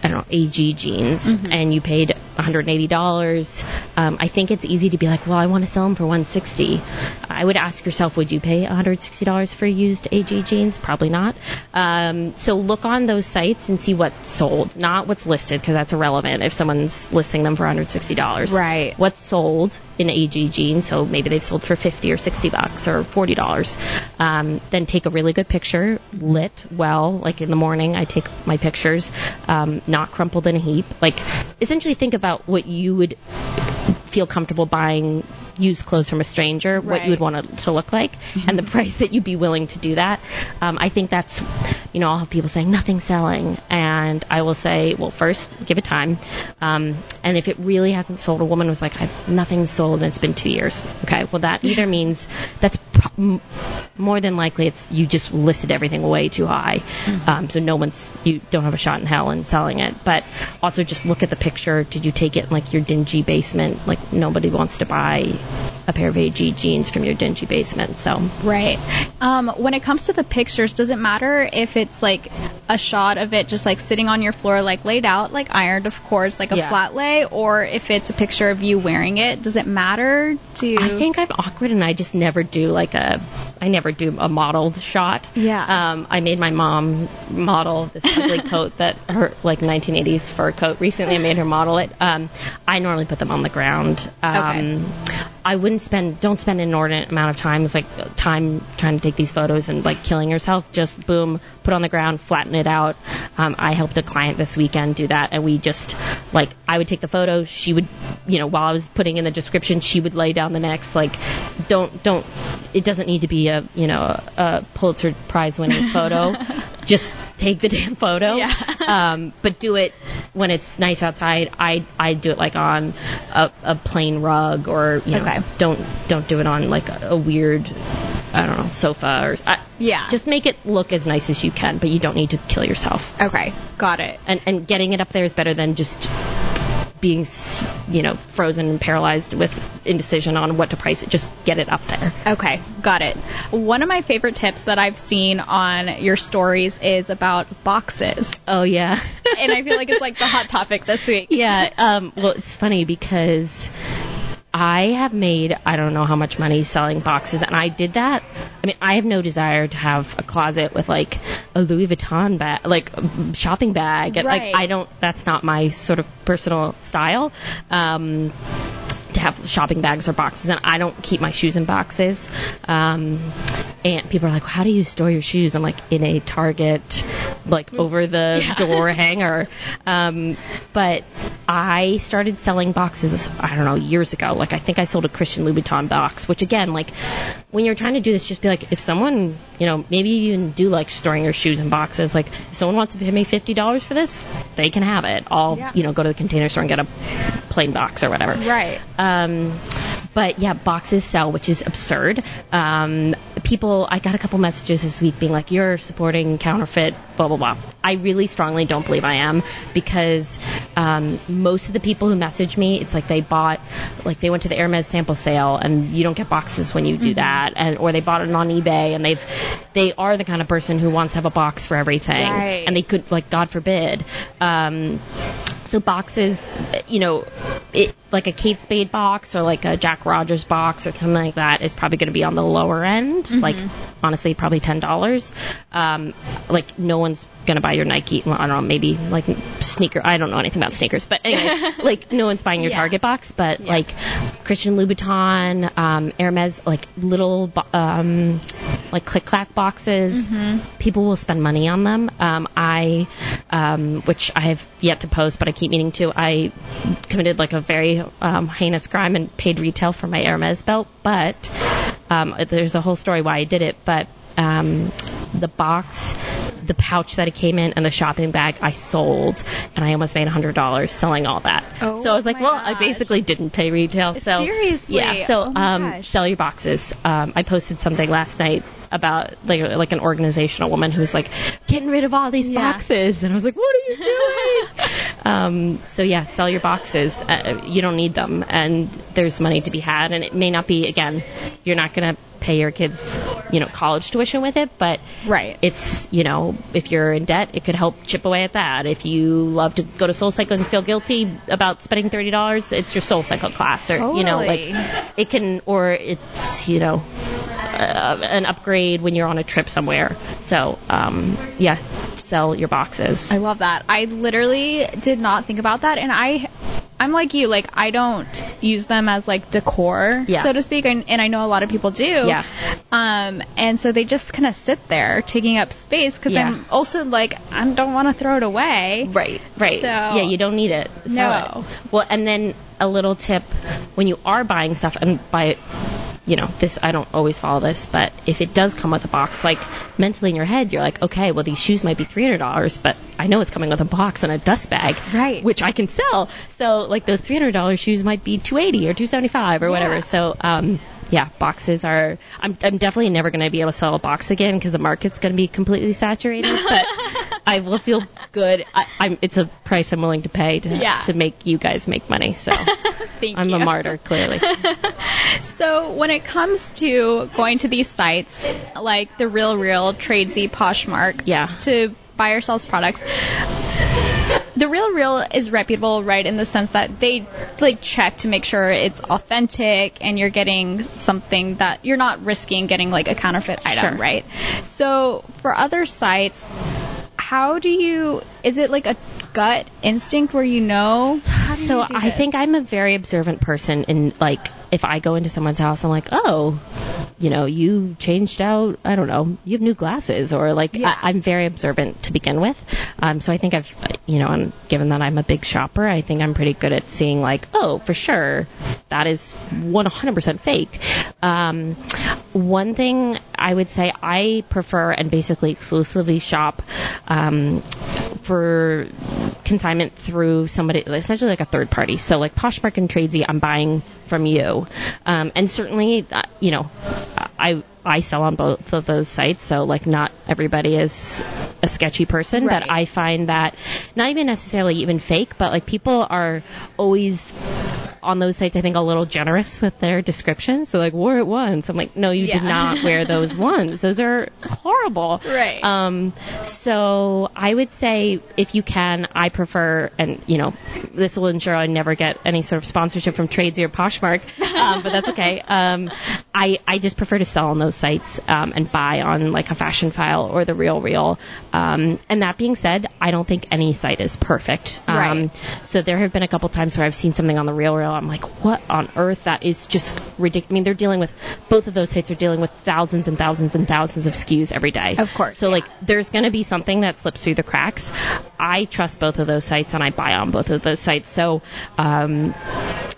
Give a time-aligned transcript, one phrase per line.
[0.02, 3.64] I don't know, AG jeans, and you paid $180.
[3.96, 6.04] Um, I think it's easy to be like, well, I want to sell them for
[6.06, 6.82] 160.
[7.28, 10.78] I would ask yourself, would you pay $160 for used AG jeans?
[10.78, 11.36] Probably not.
[11.74, 15.92] Um, so look on those sites and see what's sold, not what's listed, because that's
[15.92, 18.98] irrelevant if someone's listing them for $160 Right.
[18.98, 23.04] what's sold in AG jeans, so maybe they've sold for 50 or 60 bucks or
[23.04, 23.76] $40.
[24.18, 28.26] Um, then take a really good picture, lit well, like in the morning I take
[28.46, 29.12] my pictures,
[29.46, 30.86] um, not crumpled in a heap.
[31.02, 31.20] Like
[31.60, 33.18] essentially think about what you would
[34.06, 35.22] feel comfortable buying
[35.60, 38.12] used clothes from a stranger, what you would want it to look like,
[38.48, 40.20] and the price that you'd be willing to do that.
[40.60, 41.40] Um, I think that's,
[41.92, 45.78] you know, I'll have people saying nothing's selling, and I will say, well, first give
[45.78, 46.18] it time,
[46.60, 50.06] um, and if it really hasn't sold, a woman was like, I've, nothing's sold, and
[50.08, 50.82] it's been two years.
[51.04, 52.26] Okay, well that either means
[52.60, 53.40] that's pro- m-
[53.96, 56.82] more than likely it's you just listed everything way too high,
[57.26, 59.94] um, so no one's you don't have a shot in hell in selling it.
[60.04, 60.24] But
[60.62, 61.84] also just look at the picture.
[61.84, 63.86] Did you take it in like your dingy basement?
[63.86, 65.20] Like nobody wants to buy
[65.86, 67.98] a pair of AG jeans from your dingy basement.
[67.98, 68.78] So Right.
[69.20, 72.30] Um, when it comes to the pictures, does it matter if it's like
[72.68, 75.86] a shot of it just like sitting on your floor, like laid out, like ironed,
[75.86, 76.68] of course, like a Yeah.
[76.68, 79.42] flat lay, or if it's a picture of you wearing it?
[79.42, 80.36] Does it matter?
[80.54, 80.78] Do you?
[80.78, 83.20] I think I'm awkward and I just never do like a
[83.60, 85.28] I never do a modeled shot.
[85.34, 85.92] Yeah.
[85.92, 90.80] Um, I made my mom model this ugly coat that her like 1980s fur coat.
[90.80, 91.90] Recently, I made her model it.
[92.00, 92.30] Um,
[92.66, 94.10] I normally put them on the ground.
[94.22, 94.84] Um,
[95.44, 99.02] I wouldn't spend don't spend an inordinate amount of time it's like time trying to
[99.02, 100.70] take these photos and like killing yourself.
[100.72, 102.96] Just boom, put on the ground, flatten it out.
[103.38, 105.96] Um, I helped a client this weekend do that, and we just
[106.32, 107.48] like I would take the photos.
[107.48, 107.88] She would,
[108.26, 110.94] you know, while I was putting in the description, she would lay down the next.
[110.94, 111.16] Like,
[111.68, 112.26] don't don't.
[112.74, 114.00] It doesn't need to be a you know
[114.36, 116.34] a Pulitzer Prize winning photo.
[116.84, 118.36] just take the damn photo.
[118.36, 118.52] Yeah.
[118.86, 119.92] um, but do it
[120.34, 121.50] when it's nice outside.
[121.58, 122.94] I I do it like on
[123.32, 125.40] a, a plain rug or you know Okay.
[125.58, 127.68] don't don't do it on like a, a weird
[128.32, 130.08] I don't know sofa or I, Yeah.
[130.10, 132.64] Just make it look as nice as you can, but you don't need to kill
[132.64, 133.12] yourself.
[133.20, 133.52] okay.
[133.78, 134.20] Got it.
[134.26, 136.08] And and getting it up there is better than just
[137.00, 137.26] being
[137.88, 141.08] you know frozen and paralyzed with indecision on what to price it.
[141.08, 142.12] Just get it up there.
[142.26, 143.16] Okay, got it.
[143.50, 148.32] One of my favorite tips that I've seen on your stories is about boxes.
[148.46, 149.02] Oh yeah.
[149.38, 151.28] and I feel like it's like the hot topic this week.
[151.30, 151.72] yeah.
[151.76, 153.70] Um, well, it's funny because
[154.52, 158.22] I have made I don't know how much money selling boxes, and I did that.
[158.62, 161.18] I mean, I have no desire to have a closet with like
[161.54, 164.16] a Louis Vuitton bag, like a shopping bag.
[164.16, 164.24] Right.
[164.24, 164.88] Like I don't.
[165.00, 167.32] That's not my sort of personal style.
[167.70, 168.32] Um,
[169.14, 172.30] to have shopping bags or boxes, and I don't keep my shoes in boxes.
[172.64, 173.32] Um,
[173.84, 176.20] and people are like, well, "How do you store your shoes?" I'm like, in a
[176.20, 177.04] Target,
[177.46, 179.48] like over the door hanger.
[179.86, 180.36] Um,
[180.72, 181.04] but
[181.48, 183.28] I started selling boxes.
[183.38, 184.34] I don't know years ago.
[184.34, 186.90] Like I think I sold a Christian Louboutin box, which again, like
[187.50, 190.32] when you're trying to do this, just be like, if someone, you know, maybe you
[190.34, 192.14] even do like storing your shoes in boxes.
[192.14, 194.22] Like if someone wants to pay me fifty dollars for this,
[194.56, 195.24] they can have it.
[195.30, 195.72] I'll, Yeah.
[195.74, 196.86] you know, go to the container store and get a
[197.48, 198.34] plain box or whatever.
[198.34, 198.80] Right.
[199.00, 199.58] Um,
[200.12, 202.22] but yeah, boxes sell, which is absurd.
[202.52, 207.28] Um, people, I got a couple messages this week being like, "You're supporting counterfeit." Blah
[207.28, 207.56] blah blah.
[207.84, 210.38] I really strongly don't believe I am because
[210.76, 213.60] um, most of the people who message me, it's like they bought,
[214.04, 216.96] like they went to the Hermes sample sale, and you don't get boxes when you
[216.98, 219.24] do that, and or they bought it on eBay, and they've,
[219.74, 222.64] they are the kind of person who wants to have a box for everything, Right.
[222.66, 224.04] and they could like God forbid.
[224.40, 225.00] Um,
[225.66, 226.50] so boxes,
[226.88, 227.24] you know,
[227.72, 231.34] it, like a Kate Spade box or like a Jack Rogers box or something like
[231.36, 233.30] that is probably going to be on the lower end.
[233.30, 233.56] Like
[234.02, 235.32] honestly, probably ten dollars.
[235.72, 236.14] Um,
[236.48, 238.22] like no one's going to buy your Nike.
[238.24, 239.24] Well, I don't know, maybe like
[239.58, 240.00] sneaker.
[240.04, 242.76] I don't know anything about sneakers, but anyway, like no one's buying your Yeah.
[242.76, 243.32] Target box.
[243.32, 243.92] But like
[244.44, 248.40] Christian Louboutin, um, Hermes, like little, um,
[248.92, 250.28] like click clack boxes.
[250.78, 252.08] People will spend money on them.
[252.20, 253.08] Um, I,
[253.50, 256.12] um, which I have yet to post, but I keep meaning to.
[256.14, 256.52] I
[257.08, 261.50] committed like a very um, heinous crime and paid retail for my Hermes belt, but
[262.10, 263.76] um, there's a whole story why I did it.
[263.84, 264.92] But um,
[265.34, 266.14] the box,
[266.70, 269.42] the pouch that it came in, and the shopping bag I sold,
[269.74, 271.64] and I almost made hundred dollars selling all that.
[271.82, 274.14] Oh so I was like, well, I basically didn't pay retail.
[274.14, 274.94] So Seriously?
[274.96, 275.26] yeah.
[275.26, 276.94] So Oh um, sell your boxes.
[277.04, 281.30] Um, I posted something last night about like like an organizational woman who's like
[281.66, 282.60] getting rid of all these Yeah.
[282.72, 284.88] boxes, and I was like, what are you doing?
[285.24, 287.20] um, so yeah, sell your boxes.
[287.20, 290.66] Uh, you don't need them, and there's money to be had, and it may not
[290.68, 291.24] be again.
[291.64, 293.18] You're not gonna pay your kids,
[293.50, 295.58] you know, college tuition with it, but Right.
[295.62, 299.04] it's you know if you're in debt it could help chip away at that if
[299.04, 302.94] you love to go to soul cycle and feel guilty about spending thirty dollars it's
[302.94, 304.60] your soul cycle class or you know like
[305.16, 310.16] it can or it's you know uh, an upgrade when you're on a trip somewhere
[310.46, 311.78] so um yeah
[312.16, 313.84] sell your boxes I love that.
[313.88, 316.48] I literally did not think about that, and I,
[317.00, 317.48] I'm like you.
[317.48, 320.42] Like I don't use them as like decor, Yeah.
[320.42, 322.04] so to speak, and, and I know a lot of people do.
[322.04, 322.44] Yeah.
[322.92, 326.46] Um, and so they just kind of sit there taking up space because Yeah.
[326.48, 329.08] I'm also like I don't want to throw it away.
[329.10, 329.80] Right, right.
[329.80, 330.90] So- yeah, you don't need it.
[331.06, 331.60] Sell No.
[331.64, 331.92] it.
[331.92, 333.42] Well, and then a little tip
[333.94, 335.56] when you are buying stuff, and by,
[336.26, 339.08] you know, this, I don't always follow this, but if it does come with a
[339.08, 339.66] box, like
[339.98, 343.26] mentally in your head, you're like, okay, well, these shoes might be $300, but I
[343.26, 345.42] know it's coming with a box and a dust bag, Right.
[345.42, 346.28] which I can sell.
[346.50, 350.02] So, like, those $300 shoes might be 280 or 275 or whatever.
[350.02, 350.78] So, um,
[351.10, 352.18] yeah, boxes are.
[352.40, 354.78] I'm, I'm definitely never going to be able to sell a box again because the
[354.78, 356.58] market's going to be completely saturated.
[356.68, 356.86] But
[357.46, 358.64] I will feel good.
[358.74, 361.00] I, I'm, it's a price I'm willing to pay to Yeah.
[361.02, 362.34] to make you guys make money.
[362.34, 362.52] So
[363.20, 363.56] Thank I'm you.
[363.56, 364.40] a martyr, clearly.
[365.42, 368.44] So when it comes to going to these sites
[368.74, 371.46] like the Real Real, Tradesy, Poshmark, Yeah.
[371.60, 373.02] to buy or sell products,
[374.56, 377.26] the Real Real is reputable, right, in the sense that they
[377.60, 382.66] like check to make sure it's authentic and you're getting something that you're not risking
[382.66, 384.00] getting like a counterfeit item, Sure.
[384.00, 384.24] right?
[384.64, 386.46] So for other sites,
[387.16, 388.22] how do you?
[388.42, 388.96] Is it like a
[389.32, 391.20] gut instinct where you know?
[391.24, 394.84] How do so you do I think I'm a very observant person and like if
[394.84, 396.60] I go into someone's house I'm like, "Oh,
[397.18, 400.88] you know, you changed out, I don't know, you have new glasses or like Yeah.
[401.02, 402.62] I, I'm very observant to begin with.
[402.98, 403.74] Um so I think I've
[404.06, 406.88] you know, and given that I'm a big shopper, I think I'm pretty good at
[406.88, 408.48] seeing like, "Oh, for sure,
[408.88, 410.80] that is 100% fake."
[411.22, 411.76] Um
[412.32, 416.62] one thing I would say I prefer and basically exclusively shop
[417.08, 417.62] um,
[418.22, 418.86] for
[419.50, 421.96] consignment through somebody, essentially like a third party.
[421.96, 424.68] So like Poshmark and Tradesy, I'm buying from you,
[425.04, 426.70] um, and certainly, uh, you know,
[427.36, 431.24] I I sell on both of those sites, so like not everybody is
[431.62, 432.60] a sketchy person, Right.
[432.62, 433.54] but I find that
[433.96, 436.42] not even necessarily even fake, but like people are
[436.76, 437.32] always
[438.02, 440.70] on those sites, I think, a little generous with their descriptions.
[440.70, 441.68] So like, wore it once.
[441.68, 443.82] I'm like, no, you did not wear those ones.
[443.82, 445.20] Those are horrible.
[445.22, 445.62] Right.
[445.62, 450.54] Um, so I would say if you can, I prefer, and you know,
[450.94, 454.82] this will ensure I never get any sort of sponsorship from Tradesy or Poshmark, um,
[454.82, 455.42] but that's okay.
[455.50, 455.90] Um,
[456.34, 459.54] I, I just prefer to sell on those sites um, and buy on like a
[459.54, 461.18] Fashionphile or the real real.
[461.52, 464.82] Um, and that being said, I don't think any site is perfect.
[464.86, 465.30] Um, Right.
[465.64, 467.90] So there have been a couple times where I've seen something on the real real.
[467.90, 469.24] I'm like, what on earth?
[469.24, 470.50] That is just ridiculous.
[470.50, 471.12] I mean, they're dealing with
[471.48, 474.70] both of those sites are dealing with thousands and thousands and thousands of SKUs every
[474.70, 474.96] day.
[474.98, 475.52] Of course, So yeah.
[475.52, 477.92] like, there's going to be something that slips through the cracks.
[478.38, 481.08] I trust both of those sites and I buy on both of those sites.
[481.08, 481.42] So,
[481.78, 482.34] um,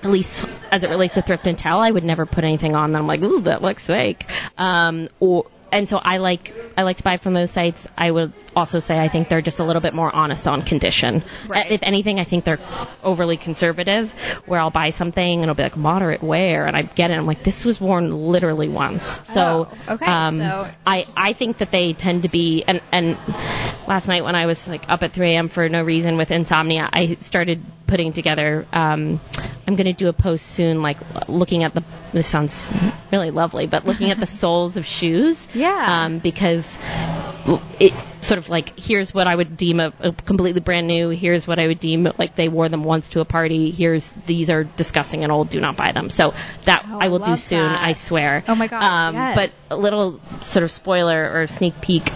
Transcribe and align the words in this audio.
at 0.03 0.11
least 0.11 0.45
as 0.71 0.85
it 0.85 0.91
relates 0.91 1.15
to 1.15 1.23
thrift 1.23 1.47
and 1.47 1.57
tell, 1.59 1.79
I 1.81 1.91
would 1.91 2.05
never 2.05 2.27
put 2.27 2.45
anything 2.45 2.75
on 2.75 2.93
that 2.93 2.99
I'm 2.99 3.07
like, 3.07 3.23
ooh, 3.23 3.43
that 3.43 3.63
looks 3.63 3.87
fake. 3.87 4.27
Um, 4.63 5.09
or, 5.21 5.47
and 5.73 5.89
so 5.89 5.97
I 5.97 6.19
like, 6.19 6.55
I 6.77 6.83
like 6.83 6.99
to 6.99 7.03
buy 7.03 7.17
from 7.17 7.33
those 7.33 7.51
sites. 7.51 7.89
I 7.97 8.11
would 8.11 8.33
also 8.55 8.79
say 8.79 8.99
I 8.99 9.09
think 9.09 9.31
they're 9.31 9.41
just 9.41 9.59
a 9.59 9.65
little 9.65 9.81
bit 9.81 9.95
more 9.95 10.15
honest 10.15 10.47
on 10.47 10.63
condition. 10.63 11.25
Right. 11.49 11.71
If 11.71 11.83
anything, 11.83 12.21
I 12.21 12.25
think 12.25 12.45
they're 12.45 12.61
overly 13.03 13.39
conservative 13.39 14.13
where 14.45 14.61
I'll 14.61 14.71
buy 14.71 14.91
something 14.91 15.25
and 15.35 15.43
it'll 15.45 15.55
be 15.55 15.63
like 15.63 15.77
moderate 15.77 16.23
wear 16.23 16.67
and 16.67 16.77
I 16.77 16.83
get 16.83 17.11
it. 17.11 17.15
I'm 17.15 17.27
like, 17.27 17.43
this 17.43 17.65
was 17.65 17.81
worn 17.81 18.13
literally 18.31 18.69
once. 18.69 19.19
So, 19.25 19.69
Oh, 19.89 19.95
okay, 19.95 20.05
um, 20.05 20.37
so- 20.39 20.71
I, 20.87 21.07
I 21.17 21.33
think 21.33 21.59
that 21.59 21.71
they 21.73 21.95
tend 21.95 22.23
to 22.25 22.29
be, 22.29 22.63
and, 22.69 22.83
and 22.93 23.17
last 23.89 24.09
night 24.09 24.25
when 24.25 24.35
I 24.37 24.45
was 24.47 24.69
like 24.69 24.85
up 24.89 25.03
at 25.03 25.13
3 25.15 25.33
a.m. 25.33 25.49
for 25.49 25.69
no 25.71 25.83
reason 25.83 26.19
with 26.19 26.31
insomnia, 26.31 26.89
I 26.93 27.17
started 27.21 27.65
putting 27.93 28.15
together, 28.15 28.67
um, 28.73 29.21
I'm 29.67 29.77
going 29.77 29.85
to 29.85 29.93
do 29.93 30.09
a 30.09 30.15
post 30.15 30.47
soon, 30.47 30.81
like 30.81 30.97
looking 31.29 31.63
at 31.63 31.75
the, 31.75 31.85
this 32.15 32.27
sounds 32.27 32.73
really 33.13 33.31
lovely, 33.31 33.67
but 33.67 33.85
looking 33.85 34.11
at 34.11 34.19
the 34.19 34.27
soles 34.41 34.79
of 34.79 34.87
shoes. 34.87 35.47
Yeah. 35.53 36.05
Um, 36.07 36.19
because 36.19 36.79
it 37.79 37.93
sort 38.23 38.39
of 38.39 38.49
like, 38.49 38.79
here's 38.79 39.13
what 39.13 39.27
I 39.27 39.37
would 39.37 39.59
deem 39.59 39.79
a, 39.79 39.93
a 40.01 40.11
completely 40.13 40.63
brand 40.63 40.87
new, 40.87 41.11
here's 41.11 41.47
what 41.47 41.59
I 41.59 41.67
would 41.67 41.81
deem 41.81 42.09
like 42.17 42.35
they 42.35 42.49
wore 42.49 42.71
them 42.71 42.83
once 42.83 43.11
to 43.11 43.21
a 43.21 43.27
party, 43.27 43.71
here's, 43.71 44.11
these 44.25 44.49
are 44.49 44.65
disgusting 44.65 45.23
and 45.23 45.31
old, 45.31 45.51
do 45.51 45.61
not 45.61 45.77
buy 45.77 45.93
them. 45.93 46.09
So 46.09 46.33
that 46.65 46.87
Oh, 46.89 46.99
I 46.99 47.09
will 47.09 47.23
I 47.23 47.27
do 47.33 47.37
soon, 47.37 47.59
that. 47.61 47.83
I 47.85 47.93
swear. 47.93 48.43
Oh 48.49 48.55
my 48.55 48.69
God, 48.69 48.83
Um, 48.83 49.15
yes. 49.17 49.37
But 49.37 49.77
a 49.77 49.77
little 49.79 50.19
sort 50.41 50.63
of 50.63 50.71
spoiler 50.71 51.31
or 51.43 51.47
sneak 51.47 51.79
peek. 51.83 52.09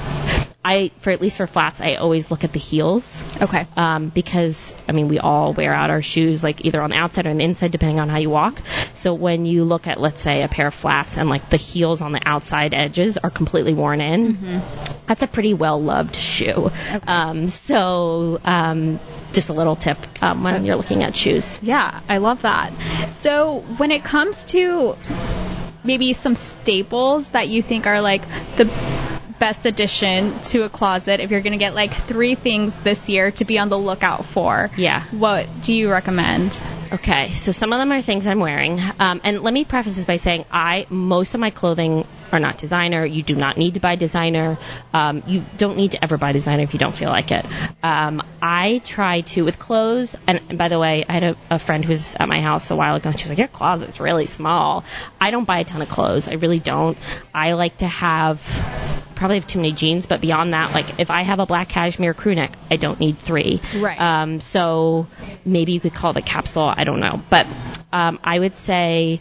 I, 0.66 0.90
for 0.98 1.10
at 1.10 1.20
least 1.20 1.36
for 1.36 1.46
flats, 1.46 1.80
I 1.80 1.94
always 1.94 2.28
look 2.28 2.42
at 2.42 2.52
the 2.52 2.58
heels. 2.58 3.22
Okay. 3.40 3.68
Um, 3.76 4.08
because 4.08 4.74
I 4.88 4.92
mean, 4.92 5.06
we 5.06 5.20
all 5.20 5.54
wear 5.54 5.72
out 5.72 5.90
our 5.90 6.02
shoes 6.02 6.42
like 6.42 6.64
either 6.64 6.82
on 6.82 6.90
the 6.90 6.96
outside 6.96 7.26
or 7.26 7.30
on 7.30 7.36
the 7.36 7.44
inside, 7.44 7.70
depending 7.70 8.00
on 8.00 8.08
how 8.08 8.18
you 8.18 8.30
walk. 8.30 8.60
So 8.94 9.14
when 9.14 9.46
you 9.46 9.62
look 9.62 9.86
at, 9.86 10.00
let's 10.00 10.20
say, 10.20 10.42
a 10.42 10.48
pair 10.48 10.66
of 10.66 10.74
flats 10.74 11.18
and 11.18 11.28
like 11.28 11.50
the 11.50 11.56
heels 11.56 12.02
on 12.02 12.10
the 12.10 12.20
outside 12.26 12.74
edges 12.74 13.16
are 13.16 13.30
completely 13.30 13.74
worn 13.74 14.00
in, 14.00 14.60
that's 15.06 15.22
a 15.22 15.28
pretty 15.28 15.54
well 15.54 15.80
loved 15.80 16.16
shoe. 16.16 16.72
Um, 17.06 17.46
so 17.46 18.40
um, 18.44 18.98
just 19.32 19.50
a 19.50 19.52
little 19.52 19.76
tip 19.76 19.98
um, 20.20 20.42
when 20.42 20.64
you're 20.64 20.74
looking 20.76 21.04
at 21.04 21.14
shoes. 21.14 21.60
Yeah, 21.62 22.00
I 22.08 22.18
love 22.18 22.42
that. 22.42 23.12
So 23.12 23.60
when 23.76 23.92
it 23.92 24.02
comes 24.02 24.46
to 24.46 24.96
maybe 25.84 26.12
some 26.12 26.34
staples 26.34 27.28
that 27.30 27.48
you 27.48 27.62
think 27.62 27.86
are 27.86 28.00
like 28.00 28.22
the 28.56 28.64
best 29.38 29.66
addition 29.66 30.40
to 30.40 30.62
a 30.64 30.68
closet, 30.68 31.20
if 31.20 31.30
you're 31.30 31.42
going 31.42 31.52
to 31.52 31.58
get 31.58 31.74
like 31.74 31.92
three 31.92 32.34
things 32.34 32.76
this 32.80 33.08
year 33.08 33.30
to 33.32 33.44
be 33.44 33.58
on 33.58 33.68
the 33.68 33.78
lookout 33.78 34.24
for, 34.24 34.70
Yeah. 34.76 35.04
what 35.10 35.46
do 35.62 35.72
you 35.74 35.90
recommend? 35.90 36.60
Okay, 36.92 37.32
so 37.34 37.52
some 37.52 37.72
of 37.72 37.78
them 37.78 37.90
are 37.92 38.00
things 38.02 38.26
I'm 38.26 38.38
wearing. 38.40 38.80
Um, 38.98 39.20
and 39.24 39.42
let 39.42 39.52
me 39.52 39.64
preface 39.64 39.96
this 39.96 40.04
by 40.04 40.16
saying 40.16 40.44
I 40.52 40.86
most 40.88 41.34
of 41.34 41.40
my 41.40 41.50
clothing 41.50 42.06
are 42.32 42.38
not 42.40 42.58
designer. 42.58 43.04
You 43.04 43.22
do 43.22 43.34
not 43.34 43.56
need 43.56 43.74
to 43.74 43.80
buy 43.80 43.96
designer. 43.96 44.58
Um, 44.92 45.22
you 45.26 45.44
don't 45.58 45.76
need 45.76 45.92
to 45.92 46.02
ever 46.02 46.16
buy 46.16 46.32
designer 46.32 46.62
if 46.62 46.72
you 46.74 46.78
don't 46.80 46.94
feel 46.94 47.08
like 47.08 47.30
it. 47.30 47.44
Um, 47.82 48.22
I 48.42 48.80
try 48.84 49.20
to 49.22 49.42
with 49.44 49.58
clothes. 49.58 50.16
And, 50.26 50.40
and 50.48 50.58
by 50.58 50.68
the 50.68 50.78
way, 50.78 51.04
I 51.08 51.12
had 51.12 51.22
a, 51.24 51.36
a 51.50 51.58
friend 51.58 51.84
who 51.84 51.90
was 51.90 52.16
at 52.18 52.28
my 52.28 52.40
house 52.40 52.70
a 52.70 52.76
while 52.76 52.96
ago. 52.96 53.10
and 53.10 53.18
She 53.18 53.24
was 53.24 53.30
like, 53.30 53.38
"Your 53.38 53.48
closet's 53.48 54.00
really 54.00 54.26
small." 54.26 54.84
I 55.20 55.30
don't 55.30 55.44
buy 55.44 55.60
a 55.60 55.64
ton 55.64 55.82
of 55.82 55.88
clothes. 55.88 56.28
I 56.28 56.34
really 56.34 56.58
don't. 56.60 56.98
I 57.34 57.52
like 57.52 57.78
to 57.78 57.86
have 57.88 58.40
probably 59.16 59.38
have 59.38 59.46
too 59.46 59.58
many 59.58 59.72
jeans, 59.72 60.06
but 60.06 60.20
beyond 60.20 60.52
that, 60.52 60.72
like 60.72 61.00
if 61.00 61.10
I 61.10 61.22
have 61.22 61.40
a 61.40 61.46
black 61.46 61.68
cashmere 61.68 62.14
crew 62.14 62.34
neck, 62.34 62.52
I 62.70 62.76
don't 62.76 63.00
need 63.00 63.18
three. 63.18 63.60
Right. 63.76 64.00
Um, 64.00 64.40
so 64.40 65.08
maybe 65.44 65.72
you 65.72 65.80
could 65.80 65.94
call 65.94 66.12
it 66.12 66.18
a 66.18 66.22
capsule. 66.22 66.72
I 66.74 66.84
don't 66.84 67.00
know, 67.00 67.20
but 67.30 67.46
um, 67.92 68.20
I 68.22 68.38
would 68.38 68.56
say 68.56 69.20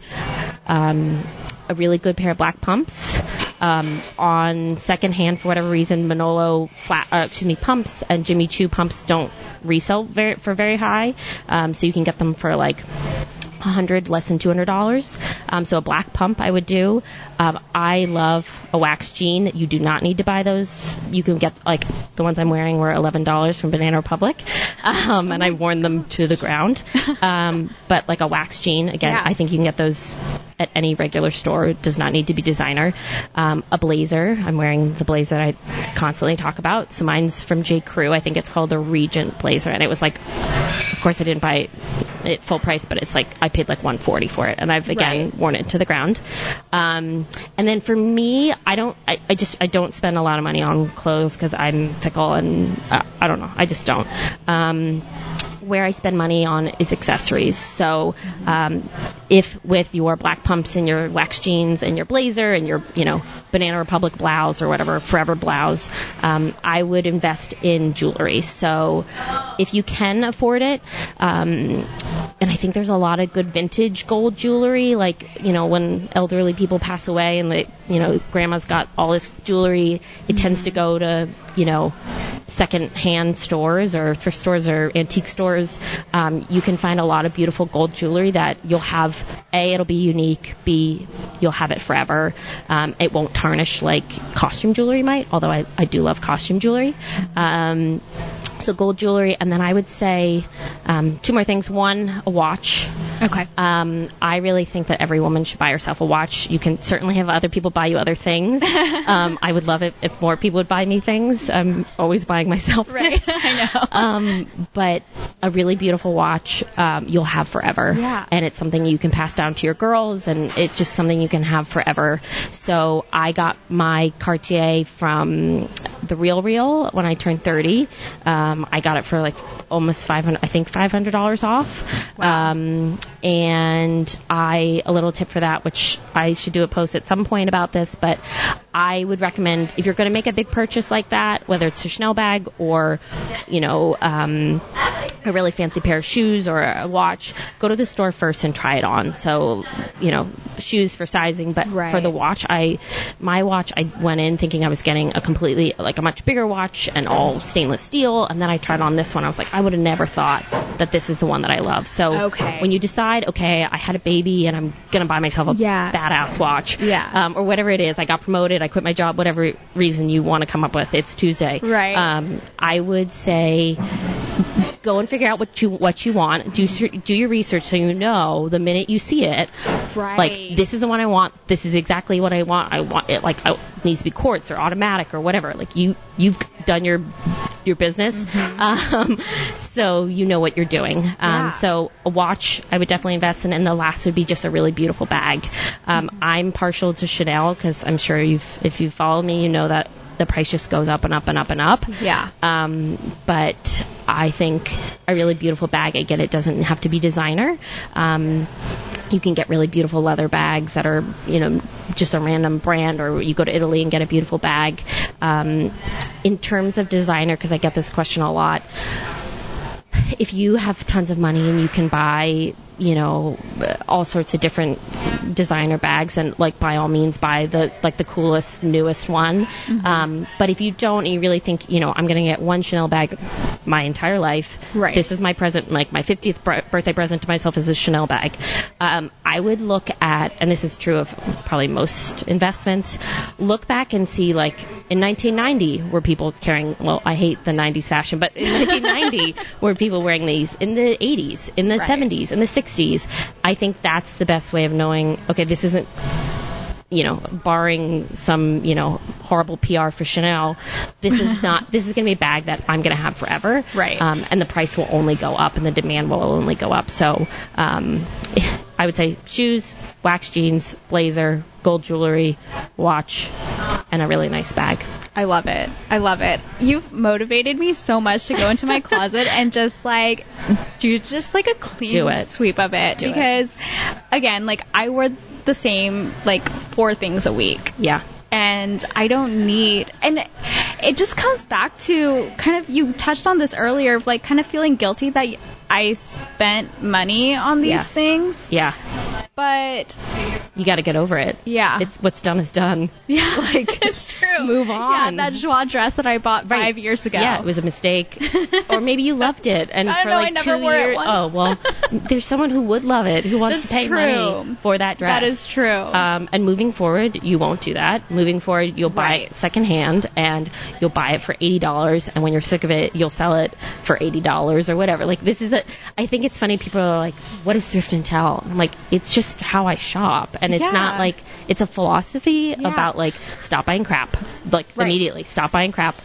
um, 0.67 1.23
a 1.69 1.75
really 1.75 1.97
good 1.97 2.17
pair 2.17 2.31
of 2.31 2.37
black 2.37 2.61
pumps. 2.61 3.19
Um, 3.61 4.01
on 4.19 4.77
secondhand, 4.77 5.39
for 5.39 5.47
whatever 5.47 5.69
reason, 5.69 6.09
Manolo 6.09 6.67
flat, 6.67 7.07
uh, 7.11 7.23
excuse 7.25 7.47
me, 7.47 7.55
pumps 7.55 8.03
and 8.07 8.25
Jimmy 8.25 8.47
Choo 8.47 8.67
pumps 8.67 9.03
don't 9.03 9.31
resell 9.63 10.03
very, 10.03 10.35
for 10.35 10.53
very 10.53 10.75
high. 10.75 11.15
Um, 11.47 11.73
so 11.73 11.87
you 11.87 11.93
can 11.93 12.03
get 12.03 12.19
them 12.19 12.33
for 12.33 12.55
like 12.57 12.83
a 12.83 13.69
hundred, 13.69 14.09
less 14.09 14.27
than 14.27 14.39
two 14.39 14.49
hundred 14.49 14.65
dollars. 14.65 15.17
Um, 15.49 15.65
so 15.65 15.77
a 15.77 15.81
black 15.81 16.13
pump 16.13 16.41
I 16.41 16.49
would 16.49 16.65
do. 16.65 17.03
Um, 17.39 17.59
I 17.73 18.05
love 18.05 18.49
a 18.73 18.77
wax 18.77 19.11
jean. 19.11 19.47
You 19.53 19.67
do 19.67 19.79
not 19.79 20.03
need 20.03 20.17
to 20.19 20.23
buy 20.23 20.43
those. 20.43 20.95
You 21.11 21.23
can 21.23 21.37
get 21.37 21.53
like 21.65 21.83
the 22.15 22.23
ones 22.23 22.39
I'm 22.39 22.49
wearing 22.49 22.77
were 22.77 22.91
eleven 22.91 23.23
dollars 23.23 23.59
from 23.59 23.71
Banana 23.71 23.97
Republic, 23.97 24.41
um, 24.83 25.31
and 25.31 25.43
I've 25.43 25.59
worn 25.59 25.81
them 25.81 26.05
to 26.09 26.27
the 26.27 26.37
ground. 26.37 26.81
Um, 27.21 27.73
but 27.87 28.07
like 28.07 28.21
a 28.21 28.27
wax 28.27 28.59
jean, 28.61 28.89
again, 28.89 29.13
Yeah. 29.13 29.23
I 29.25 29.33
think 29.33 29.51
you 29.51 29.57
can 29.57 29.65
get 29.65 29.77
those 29.77 30.15
at 30.59 30.69
any 30.75 30.95
regular 30.95 31.31
store. 31.31 31.65
It 31.67 31.81
does 31.81 31.97
not 31.97 32.13
need 32.13 32.27
to 32.27 32.33
be 32.33 32.41
designer. 32.41 32.93
Um, 33.35 33.63
a 33.71 33.77
blazer. 33.77 34.37
I'm 34.39 34.57
wearing 34.57 34.93
the 34.93 35.03
blazer 35.05 35.35
that 35.35 35.55
I 35.67 35.93
constantly 35.95 36.37
talk 36.37 36.59
about. 36.59 36.93
So 36.93 37.03
mine's 37.05 37.41
from 37.41 37.63
J. 37.63 37.81
Crew. 37.81 38.13
I 38.13 38.19
think 38.21 38.37
it's 38.37 38.49
called 38.49 38.69
the 38.69 38.79
Regent 38.79 39.37
blazer, 39.39 39.69
and 39.69 39.83
it 39.83 39.89
was 39.89 40.01
like, 40.01 40.19
of 40.19 40.99
course, 41.01 41.19
I 41.19 41.23
didn't 41.25 41.41
buy 41.41 41.69
it 42.23 42.43
full 42.43 42.59
price, 42.59 42.85
but 42.85 42.97
it's 42.99 43.13
like 43.13 43.27
I 43.41 43.49
paid 43.49 43.67
like 43.69 43.79
140 43.79 44.27
for 44.27 44.47
it, 44.47 44.57
and 44.59 44.71
I've 44.71 44.89
again 44.89 45.25
Right. 45.25 45.37
To 45.53 45.77
the 45.77 45.85
ground. 45.85 46.19
Um, 46.71 47.27
and 47.57 47.67
then 47.67 47.81
for 47.81 47.95
me, 47.95 48.53
I 48.65 48.75
don't, 48.75 48.97
I, 49.07 49.19
I 49.29 49.35
just, 49.35 49.55
I 49.61 49.67
don't 49.67 49.93
spend 49.93 50.17
a 50.17 50.21
lot 50.21 50.37
of 50.37 50.43
money 50.43 50.61
on 50.61 50.89
clothes 50.89 51.33
because 51.33 51.53
I'm 51.53 51.93
fickle 52.01 52.33
and 52.33 52.79
uh, 52.89 53.03
I 53.21 53.27
don't 53.27 53.39
know, 53.39 53.51
I 53.55 53.65
just 53.65 53.85
don't. 53.85 54.07
Um, 54.47 55.01
where 55.65 55.83
I 55.83 55.91
spend 55.91 56.17
money 56.17 56.45
on 56.45 56.67
is 56.67 56.91
accessories. 56.91 57.57
So, 57.57 58.15
um, 58.45 58.89
if 59.29 59.63
with 59.65 59.93
your 59.95 60.15
black 60.15 60.43
pumps 60.43 60.75
and 60.75 60.87
your 60.87 61.09
wax 61.09 61.39
jeans 61.39 61.83
and 61.83 61.97
your 61.97 62.05
blazer 62.05 62.53
and 62.53 62.67
your, 62.67 62.83
you 62.95 63.05
know, 63.05 63.21
Banana 63.51 63.79
Republic 63.79 64.17
blouse 64.17 64.61
or 64.61 64.67
whatever, 64.67 64.99
Forever 64.99 65.35
blouse, 65.35 65.89
um, 66.21 66.53
I 66.63 66.81
would 66.81 67.07
invest 67.07 67.53
in 67.61 67.93
jewelry. 67.93 68.41
So, 68.41 69.05
if 69.59 69.73
you 69.73 69.83
can 69.83 70.23
afford 70.23 70.61
it, 70.61 70.81
um, 71.17 71.87
and 72.41 72.49
I 72.51 72.55
think 72.55 72.73
there's 72.73 72.89
a 72.89 72.97
lot 72.97 73.19
of 73.19 73.33
good 73.33 73.51
vintage 73.51 74.07
gold 74.07 74.35
jewelry, 74.35 74.95
like, 74.95 75.41
you 75.41 75.53
know, 75.53 75.67
when 75.67 76.09
elderly 76.11 76.53
people 76.53 76.79
pass 76.79 77.07
away 77.07 77.39
and 77.39 77.51
they, 77.51 77.67
you 77.87 77.99
know, 77.99 78.19
grandma's 78.31 78.65
got 78.65 78.89
all 78.97 79.11
this 79.11 79.31
jewelry, 79.43 80.01
it 80.27 80.37
tends 80.37 80.63
to 80.63 80.71
go 80.71 80.97
to, 80.97 81.29
you 81.55 81.65
know, 81.65 81.93
second 82.47 82.91
hand 82.91 83.37
stores 83.37 83.95
or 83.95 84.15
thrift 84.15 84.37
stores 84.37 84.67
or 84.67 84.91
antique 84.95 85.27
stores. 85.27 85.79
Um, 86.13 86.45
you 86.49 86.61
can 86.61 86.77
find 86.77 86.99
a 86.99 87.05
lot 87.05 87.25
of 87.25 87.33
beautiful 87.33 87.65
gold 87.65 87.93
jewelry 87.93 88.31
that 88.31 88.65
you'll 88.65 88.79
have, 88.79 89.23
A, 89.53 89.73
it'll 89.73 89.85
be 89.85 89.95
unique, 89.95 90.55
B, 90.63 91.07
you'll 91.39 91.51
have 91.51 91.71
it 91.71 91.81
forever. 91.81 92.33
Um, 92.69 92.95
it 92.99 93.11
won't 93.11 93.33
tarnish 93.33 93.81
like 93.81 94.07
costume 94.35 94.73
jewelry 94.73 95.03
might, 95.03 95.27
although 95.31 95.51
I, 95.51 95.65
I 95.77 95.85
do 95.85 96.01
love 96.01 96.21
costume 96.21 96.59
jewelry. 96.59 96.95
Um, 97.35 98.01
so 98.59 98.73
gold 98.73 98.97
jewelry, 98.97 99.35
and 99.39 99.51
then 99.51 99.61
I 99.61 99.73
would 99.73 99.87
say 99.87 100.45
um, 100.85 101.19
two 101.19 101.33
more 101.33 101.43
things. 101.43 101.69
One, 101.69 102.23
a 102.25 102.29
watch. 102.29 102.89
Okay. 103.21 103.47
Um, 103.57 104.09
I 104.21 104.37
really 104.37 104.65
think 104.65 104.87
that 104.87 105.01
every 105.01 105.19
woman 105.19 105.43
should 105.43 105.59
buy 105.59 105.71
herself 105.71 106.01
a 106.01 106.05
watch. 106.05 106.49
You 106.49 106.59
can 106.59 106.81
certainly 106.81 107.15
have 107.15 107.29
other 107.29 107.49
people 107.49 107.71
buy 107.71 107.87
you 107.87 107.97
other 107.97 108.15
things. 108.15 108.61
um, 109.07 109.39
I 109.41 109.51
would 109.51 109.65
love 109.65 109.81
it 109.83 109.93
if 110.01 110.19
more 110.21 110.37
people 110.37 110.57
would 110.57 110.67
buy 110.67 110.85
me 110.85 110.99
things. 110.99 111.49
I'm 111.49 111.85
always 111.97 112.25
buying 112.25 112.49
myself 112.49 112.91
Right. 112.91 113.21
things. 113.21 113.23
I 113.43 113.69
know. 113.73 113.87
Um, 113.91 114.67
but 114.73 115.03
a 115.41 115.49
really 115.49 115.75
beautiful 115.75 116.13
watch 116.13 116.63
um, 116.77 117.07
you'll 117.07 117.23
have 117.23 117.47
forever. 117.47 117.93
Yeah. 117.97 118.25
And 118.31 118.45
it's 118.45 118.57
something 118.57 118.85
you 118.85 118.97
can 118.97 119.11
pass 119.11 119.33
down 119.33 119.55
to 119.55 119.65
your 119.65 119.75
girls, 119.75 120.27
and 120.27 120.51
it's 120.57 120.77
just 120.77 120.93
something 120.93 121.19
you 121.21 121.29
can 121.29 121.43
have 121.43 121.67
forever. 121.67 122.21
So 122.51 123.05
I 123.11 123.31
got 123.31 123.57
my 123.69 124.13
Cartier 124.19 124.85
from 124.85 125.69
the 126.07 126.15
Real 126.15 126.41
Real 126.41 126.89
when 126.91 127.05
I 127.05 127.13
turned 127.15 127.43
30. 127.43 127.87
Um, 128.25 128.67
I 128.71 128.81
got 128.81 128.97
it 128.97 129.05
for 129.05 129.19
like 129.21 129.35
almost 129.71 130.05
500, 130.05 130.39
I 130.43 130.47
think 130.47 130.71
$500 130.71 131.43
off. 131.43 132.19
Um, 132.19 132.99
and 133.23 134.19
I, 134.29 134.81
a 134.85 134.93
little 134.93 135.11
tip 135.11 135.29
for 135.29 135.39
that, 135.39 135.65
which 135.65 135.99
I 136.13 136.33
should 136.33 136.53
do 136.53 136.63
a 136.63 136.67
post 136.67 136.95
at 136.95 137.05
some 137.05 137.25
point 137.25 137.49
about 137.49 137.71
this, 137.71 137.95
but 137.95 138.19
I 138.73 139.03
would 139.03 139.21
recommend 139.21 139.73
if 139.77 139.85
you're 139.85 139.95
going 139.95 140.09
to 140.09 140.13
make 140.13 140.27
a 140.27 140.33
big 140.33 140.49
purchase 140.49 140.91
like 140.91 141.09
that, 141.09 141.47
whether 141.47 141.67
it's 141.67 141.83
a 141.85 141.89
Chanel 141.89 142.13
bag 142.13 142.49
or, 142.57 142.99
you 143.47 143.61
know, 143.61 143.95
um, 143.99 144.61
a 145.25 145.31
really 145.31 145.51
fancy 145.51 145.79
pair 145.81 145.97
of 145.97 146.05
shoes 146.05 146.47
or 146.47 146.61
a 146.61 146.87
watch, 146.87 147.33
go 147.59 147.67
to 147.67 147.75
the 147.75 147.85
store 147.85 148.11
first 148.11 148.43
and 148.43 148.53
try 148.53 148.75
it 148.77 148.83
on. 148.83 149.15
So, 149.15 149.63
you 149.99 150.11
know, 150.11 150.29
shoes 150.59 150.93
for 150.93 151.05
sizing, 151.05 151.53
but 151.53 151.65
Right. 151.71 151.89
for 151.91 151.99
the 152.01 152.11
watch, 152.11 152.45
I, 152.47 152.79
my 153.19 153.43
watch, 153.43 153.71
I 153.75 153.91
went 154.01 154.21
in 154.21 154.37
thinking 154.37 154.63
I 154.63 154.69
was 154.69 154.81
getting 154.81 155.15
a 155.15 155.21
completely, 155.21 155.73
like 155.77 155.94
a 155.99 156.01
much 156.01 156.25
bigger 156.25 156.45
watch 156.45 156.89
and 156.93 157.07
all 157.07 157.39
stainless 157.39 157.81
steel. 157.81 158.25
And 158.25 158.41
then 158.41 158.49
I 158.49 158.57
tried 158.57 158.81
on 158.81 158.95
this 158.95 159.13
one. 159.15 159.23
I 159.23 159.27
was 159.27 159.37
like, 159.37 159.53
I 159.53 159.61
would 159.61 159.73
have 159.73 159.81
never 159.81 160.05
thought 160.05 160.45
that 160.79 160.91
this 160.91 161.09
is 161.09 161.19
the 161.19 161.25
one 161.25 161.41
that 161.43 161.51
I 161.51 161.59
love. 161.59 161.87
So 161.87 162.25
Okay. 162.25 162.59
when 162.61 162.71
you 162.71 162.79
decide, 162.79 163.25
okay, 163.29 163.63
I 163.63 163.77
had 163.77 163.95
a 163.95 163.99
baby 163.99 164.47
and 164.47 164.55
I'm 164.55 164.73
going 164.91 165.01
to 165.03 165.05
buy 165.07 165.19
myself 165.19 165.47
a 165.47 165.53
Yeah. 165.59 165.91
badass 165.91 166.39
watch. 166.39 166.79
Yeah. 166.79 167.09
Um, 167.13 167.37
or 167.37 167.43
whatever 167.43 167.69
it 167.69 167.81
is. 167.81 167.97
I 167.99 168.05
got 168.05 168.21
promoted. 168.21 168.61
I 168.61 168.67
quit 168.67 168.83
my 168.83 168.93
job, 168.93 169.17
whatever 169.17 169.53
reason 169.73 170.09
you 170.09 170.23
want 170.23 170.41
to 170.41 170.47
come 170.47 170.63
up 170.63 170.75
with. 170.75 170.93
It's 170.93 171.15
Tuesday. 171.15 171.59
Right. 171.61 171.95
Um, 171.95 172.41
I 172.59 172.79
would 172.79 173.11
say 173.11 173.77
go 174.85 174.99
and 174.99 175.09
figure 175.09 175.27
out 175.27 175.39
what 175.39 175.61
you 175.61 175.69
what 175.69 176.05
you 176.05 176.13
want. 176.13 176.53
Do 176.53 176.67
do 176.67 177.13
your 177.13 177.27
research 177.27 177.63
so 177.63 177.75
you 177.75 177.93
know 177.93 178.47
the 178.47 178.59
minute 178.59 178.89
you 178.89 178.99
see 178.99 179.25
it. 179.25 179.51
Right. 179.95 180.17
Like 180.17 180.55
this 180.55 180.73
is 180.73 180.81
the 180.81 180.87
one 180.87 181.01
I 181.01 181.07
want. 181.07 181.33
This 181.47 181.65
is 181.65 181.75
exactly 181.75 182.21
what 182.21 182.31
I 182.31 182.43
want. 182.43 182.71
I 182.71 182.81
want 182.81 183.09
it 183.09 183.23
like 183.23 183.45
I, 183.45 183.53
it 183.53 183.59
needs 183.83 183.99
to 183.99 184.03
be 184.05 184.11
quartz 184.11 184.51
or 184.51 184.57
automatic 184.57 185.13
or 185.13 185.19
whatever. 185.19 185.53
Like 185.53 185.75
you 185.75 185.95
you've 186.17 186.37
done 186.65 186.85
your 186.85 187.01
your 187.65 187.75
business, 187.75 188.23
um, 188.35 189.19
so 189.55 190.05
you 190.05 190.25
know 190.25 190.39
what 190.39 190.55
you're 190.55 190.65
doing. 190.65 190.97
Um, 190.97 191.15
Yeah. 191.19 191.49
So 191.49 191.91
a 192.05 192.09
watch 192.09 192.61
I 192.71 192.77
would 192.77 192.87
definitely 192.87 193.15
invest 193.15 193.45
in, 193.45 193.53
and 193.53 193.65
the 193.65 193.73
last 193.73 194.05
would 194.05 194.15
be 194.15 194.23
just 194.25 194.45
a 194.45 194.51
really 194.51 194.71
beautiful 194.71 195.05
bag. 195.07 195.49
Um, 195.87 196.09
I'm 196.21 196.51
partial 196.51 196.93
to 196.93 197.07
Chanel 197.07 197.55
because 197.55 197.83
I'm 197.83 197.97
sure 197.97 198.21
you've 198.21 198.59
if 198.63 198.81
you 198.81 198.89
follow 198.89 199.21
me, 199.21 199.41
you 199.43 199.49
know 199.49 199.67
that 199.67 199.89
the 200.17 200.25
price 200.25 200.49
just 200.49 200.69
goes 200.69 200.87
up 200.87 201.05
and 201.05 201.13
up 201.13 201.27
and 201.27 201.37
up 201.37 201.49
and 201.49 201.61
up. 201.61 201.85
Yeah. 202.01 202.29
Um, 202.41 203.15
but 203.25 203.85
I 204.07 204.31
think 204.31 204.71
a 205.07 205.15
really 205.15 205.33
beautiful 205.33 205.67
bag, 205.67 205.95
again, 205.95 206.21
it 206.21 206.31
doesn't 206.31 206.63
have 206.63 206.81
to 206.81 206.89
be 206.89 206.99
designer. 206.99 207.57
Um, 207.93 208.47
you 209.11 209.19
can 209.19 209.33
get 209.33 209.49
really 209.49 209.67
beautiful 209.67 210.01
leather 210.01 210.27
bags 210.27 210.73
that 210.75 210.85
are, 210.85 211.03
you 211.27 211.39
know, 211.39 211.61
just 211.95 212.13
a 212.13 212.19
random 212.19 212.57
brand, 212.57 213.01
or 213.01 213.21
you 213.21 213.33
go 213.33 213.43
to 213.43 213.55
Italy 213.55 213.81
and 213.81 213.91
get 213.91 214.01
a 214.01 214.07
beautiful 214.07 214.37
bag. 214.37 214.81
Um, 215.21 215.73
in 216.23 216.37
terms 216.37 216.77
of 216.77 216.89
designer, 216.89 217.35
because 217.35 217.51
I 217.51 217.57
get 217.57 217.75
this 217.75 217.89
question 217.89 218.23
a 218.23 218.31
lot, 218.31 218.61
if 220.19 220.33
you 220.33 220.55
have 220.55 220.85
tons 220.85 221.11
of 221.11 221.17
money 221.17 221.49
and 221.49 221.59
you 221.59 221.67
can 221.67 221.87
buy, 221.87 222.55
you 222.77 222.95
know, 222.95 223.37
all 223.87 224.05
sorts 224.05 224.33
of 224.33 224.39
different 224.39 224.79
designer 225.33 225.77
bags, 225.77 226.17
and 226.17 226.37
like 226.39 226.59
by 226.59 226.77
all 226.77 226.87
means 226.87 227.17
buy 227.17 227.45
the 227.45 227.71
like 227.83 227.97
the 227.97 228.03
coolest, 228.03 228.63
newest 228.63 229.07
one. 229.09 229.47
Um, 229.83 230.27
but 230.39 230.49
if 230.49 230.61
you 230.61 230.71
don't, 230.71 231.05
you 231.05 231.19
really 231.19 231.39
think, 231.39 231.69
you 231.69 231.79
know, 231.79 231.91
I'm 231.95 232.07
going 232.07 232.23
to 232.23 232.29
get 232.29 232.41
one 232.41 232.61
Chanel 232.61 232.87
bag 232.87 233.17
my 233.65 233.83
entire 233.83 234.19
life. 234.19 234.57
Right. 234.73 234.93
This 234.93 235.11
is 235.11 235.21
my 235.21 235.33
present, 235.33 235.71
like 235.71 235.91
my 235.91 236.03
50th 236.03 236.43
br- 236.43 236.69
birthday 236.69 236.93
present 236.93 237.21
to 237.21 237.27
myself 237.27 237.57
is 237.57 237.67
a 237.69 237.75
Chanel 237.75 238.07
bag. 238.07 238.35
Um, 238.79 239.11
I 239.23 239.39
would 239.39 239.61
look 239.61 239.89
at, 240.01 240.33
and 240.39 240.51
this 240.51 240.63
is 240.63 240.77
true 240.77 240.97
of 240.97 241.09
probably 241.45 241.67
most 241.67 242.23
investments, 242.23 242.97
look 243.39 243.67
back 243.67 243.93
and 243.93 244.07
see 244.07 244.33
like 244.33 244.61
in 244.89 244.99
1990 244.99 245.89
were 245.91 246.01
people 246.01 246.31
carrying, 246.33 246.75
well, 246.79 247.01
I 247.05 247.15
hate 247.15 247.43
the 247.45 247.51
90s 247.51 247.83
fashion, 247.83 248.19
but 248.19 248.35
in 248.35 248.51
1990 248.51 249.35
were 249.61 249.75
people 249.75 250.03
wearing 250.03 250.25
these 250.25 250.55
in 250.55 250.75
the 250.75 250.97
80s, 250.97 251.51
in 251.55 251.67
the 251.67 251.77
Right. 251.77 251.89
70s, 251.89 252.31
in 252.31 252.39
the 252.39 252.45
60s. 252.45 252.64
I 253.43 253.55
think 253.55 253.81
that's 253.81 254.17
the 254.17 254.25
best 254.25 254.53
way 254.53 254.65
of 254.65 254.71
knowing, 254.71 255.19
okay, 255.29 255.43
this 255.45 255.63
isn't 255.63 255.87
you 256.89 257.03
know, 257.03 257.15
barring 257.15 258.13
some, 258.13 258.63
you 258.63 258.75
know, 258.75 259.01
horrible 259.23 259.57
PR 259.57 259.89
for 259.89 260.05
Chanel, 260.05 260.55
this 261.01 261.19
is 261.19 261.41
not, 261.43 261.71
this 261.71 261.87
is 261.87 261.93
going 261.93 262.05
to 262.05 262.09
be 262.09 262.13
a 262.13 262.17
bag 262.17 262.45
that 262.45 262.65
I'm 262.67 262.83
going 262.83 262.95
to 262.95 263.01
have 263.01 263.17
forever. 263.17 263.63
Right. 263.73 263.99
Um, 263.99 264.25
and 264.29 264.39
the 264.39 264.45
price 264.45 264.77
will 264.77 264.87
only 264.89 265.15
go 265.15 265.35
up 265.35 265.57
and 265.57 265.65
the 265.65 265.71
demand 265.71 266.09
will 266.09 266.21
only 266.21 266.55
go 266.55 266.71
up. 266.71 266.89
So, 266.89 267.27
um, 267.55 268.05
I 268.77 268.85
would 268.85 268.95
say 268.95 269.17
shoes, 269.25 269.73
wax 270.03 270.29
jeans, 270.29 270.75
blazer, 270.89 271.43
gold 271.63 271.83
jewelry, 271.83 272.37
watch, 272.77 273.29
and 273.91 274.01
a 274.01 274.07
really 274.07 274.29
nice 274.29 274.51
bag. 274.51 274.83
I 275.15 275.23
love 275.23 275.45
it. 275.47 275.69
I 275.89 275.99
love 275.99 276.21
it. 276.21 276.41
You've 276.59 276.91
motivated 276.91 277.57
me 277.57 277.71
so 277.73 278.01
much 278.01 278.27
to 278.27 278.33
go 278.33 278.49
into 278.49 278.65
my 278.65 278.79
closet 278.89 279.27
and 279.27 279.53
just 279.53 279.85
like 279.85 280.25
do 280.79 280.99
just 280.99 281.33
like 281.33 281.47
a 281.47 281.55
clean 281.55 282.07
it. 282.07 282.27
sweep 282.27 282.59
of 282.59 282.73
it 282.73 282.97
Do 282.97 283.05
it. 283.05 283.13
because 283.13 283.55
again, 284.11 284.45
like 284.45 284.65
I 284.73 284.89
wear 284.89 285.09
the 285.45 285.53
same 285.53 286.13
like 286.25 286.49
four 286.49 286.95
things 286.95 287.25
a 287.27 287.31
week 287.33 287.71
Yeah. 287.77 288.01
and 288.31 288.83
I 288.95 289.07
don't 289.07 289.45
need 289.45 289.91
and 290.01 290.19
it 290.83 290.97
just 290.97 291.15
comes 291.15 291.45
back 291.45 291.77
to 291.79 292.31
kind 292.37 292.57
of 292.57 292.69
you 292.69 292.91
touched 292.93 293.25
on 293.27 293.37
this 293.37 293.53
earlier 293.53 293.95
of 293.95 294.05
like 294.07 294.23
kind 294.23 294.39
of 294.39 294.45
feeling 294.47 294.75
guilty 294.75 295.11
that 295.11 295.27
I 295.69 295.93
spent 295.93 296.81
money 296.83 297.35
on 297.35 297.61
these 297.61 297.69
Yes. 297.69 297.87
things 297.87 298.51
Yeah. 298.51 298.73
but 299.35 299.95
You 300.55 300.65
got 300.65 300.75
to 300.77 300.81
get 300.81 300.95
over 300.95 301.17
it. 301.17 301.37
yeah 301.45 301.79
It's 301.81 301.97
what's 301.97 302.21
done 302.21 302.39
is 302.39 302.51
done. 302.51 302.89
yeah 303.07 303.35
like, 303.53 303.85
it's 303.85 304.07
true 304.07 304.43
move 304.45 304.69
on. 304.69 304.93
yeah 305.17 305.23
that 305.25 305.33
joie 305.33 305.65
dress 305.65 305.95
that 305.95 306.05
I 306.05 306.17
bought 306.17 306.49
Right. 306.49 306.63
five 306.65 306.77
years 306.77 307.05
ago 307.05 307.19
Yeah, 307.19 307.39
it 307.39 307.45
was 307.45 307.57
a 307.57 307.61
mistake. 307.61 308.17
or 308.69 308.81
maybe 308.81 309.03
you 309.03 309.15
loved 309.15 309.47
it 309.47 309.69
and 309.71 309.89
I 309.89 310.03
for 310.03 310.09
know, 310.09 310.15
I 310.15 310.21
like 310.23 310.33
never 310.33 310.57
two 310.57 310.61
wore 310.63 310.73
it 310.75 310.85
years. 310.87 310.95
once. 310.95 311.09
Oh 311.11 311.27
well, 311.27 311.57
there's 311.91 312.25
someone 312.25 312.49
who 312.49 312.61
would 312.63 312.83
love 312.83 313.05
it 313.07 313.25
who 313.25 313.37
wants 313.39 313.57
That's 313.57 313.69
to 313.69 313.75
pay 313.75 313.87
true. 313.87 313.97
money 313.97 314.55
for 314.61 314.77
that 314.77 314.97
dress. 314.97 315.09
that 315.21 315.23
is 315.23 315.47
true 315.47 315.69
Um, 315.69 316.29
and 316.31 316.43
moving 316.45 316.71
forward, 316.71 317.23
you 317.23 317.37
won't 317.39 317.61
do 317.61 317.73
that. 317.75 318.09
Moving 318.11 318.39
forward, 318.39 318.77
you'll 318.77 318.89
buy 318.89 319.05
Right. 319.09 319.27
it 319.31 319.35
secondhand 319.35 320.07
and 320.15 320.49
you'll 320.81 320.89
buy 320.89 321.11
it 321.11 321.21
for 321.21 321.33
eighty 321.35 321.59
dollars. 321.59 322.07
And 322.07 322.23
when 322.23 322.31
you're 322.33 322.41
sick 322.41 322.63
of 322.63 322.71
it, 322.71 322.95
you'll 322.95 323.09
sell 323.09 323.35
it 323.35 323.53
for 323.83 323.97
eighty 324.01 324.21
dollars 324.21 324.69
or 324.69 324.75
whatever. 324.75 325.05
Like 325.05 325.21
this 325.21 325.41
is 325.41 325.53
a. 325.53 325.63
I 325.97 326.05
think 326.07 326.25
it's 326.25 326.37
funny. 326.37 326.57
People 326.57 326.81
are 326.81 326.97
like, 326.97 327.13
"What 327.43 327.55
is 327.55 327.65
thrift 327.65 327.93
and 327.93 328.03
tell?" 328.05 328.39
And 328.39 328.51
I'm 328.51 328.57
like, 328.57 328.73
it's 328.91 329.13
just 329.13 329.39
how 329.39 329.67
I 329.67 329.75
shop, 329.75 330.24
and 330.41 330.53
it's 330.53 330.61
Yeah. 330.63 330.71
not 330.71 330.99
like 330.99 331.21
it's 331.47 331.61
a 331.61 331.67
philosophy 331.67 332.55
Yeah. 332.57 332.67
about 332.67 332.97
like 332.97 333.15
stop 333.41 333.65
buying 333.65 333.83
crap, 333.83 334.17
like 334.51 334.67
Right. 334.75 334.85
immediately 334.85 335.23
stop 335.23 335.51
buying 335.51 335.71
crap. 335.71 335.95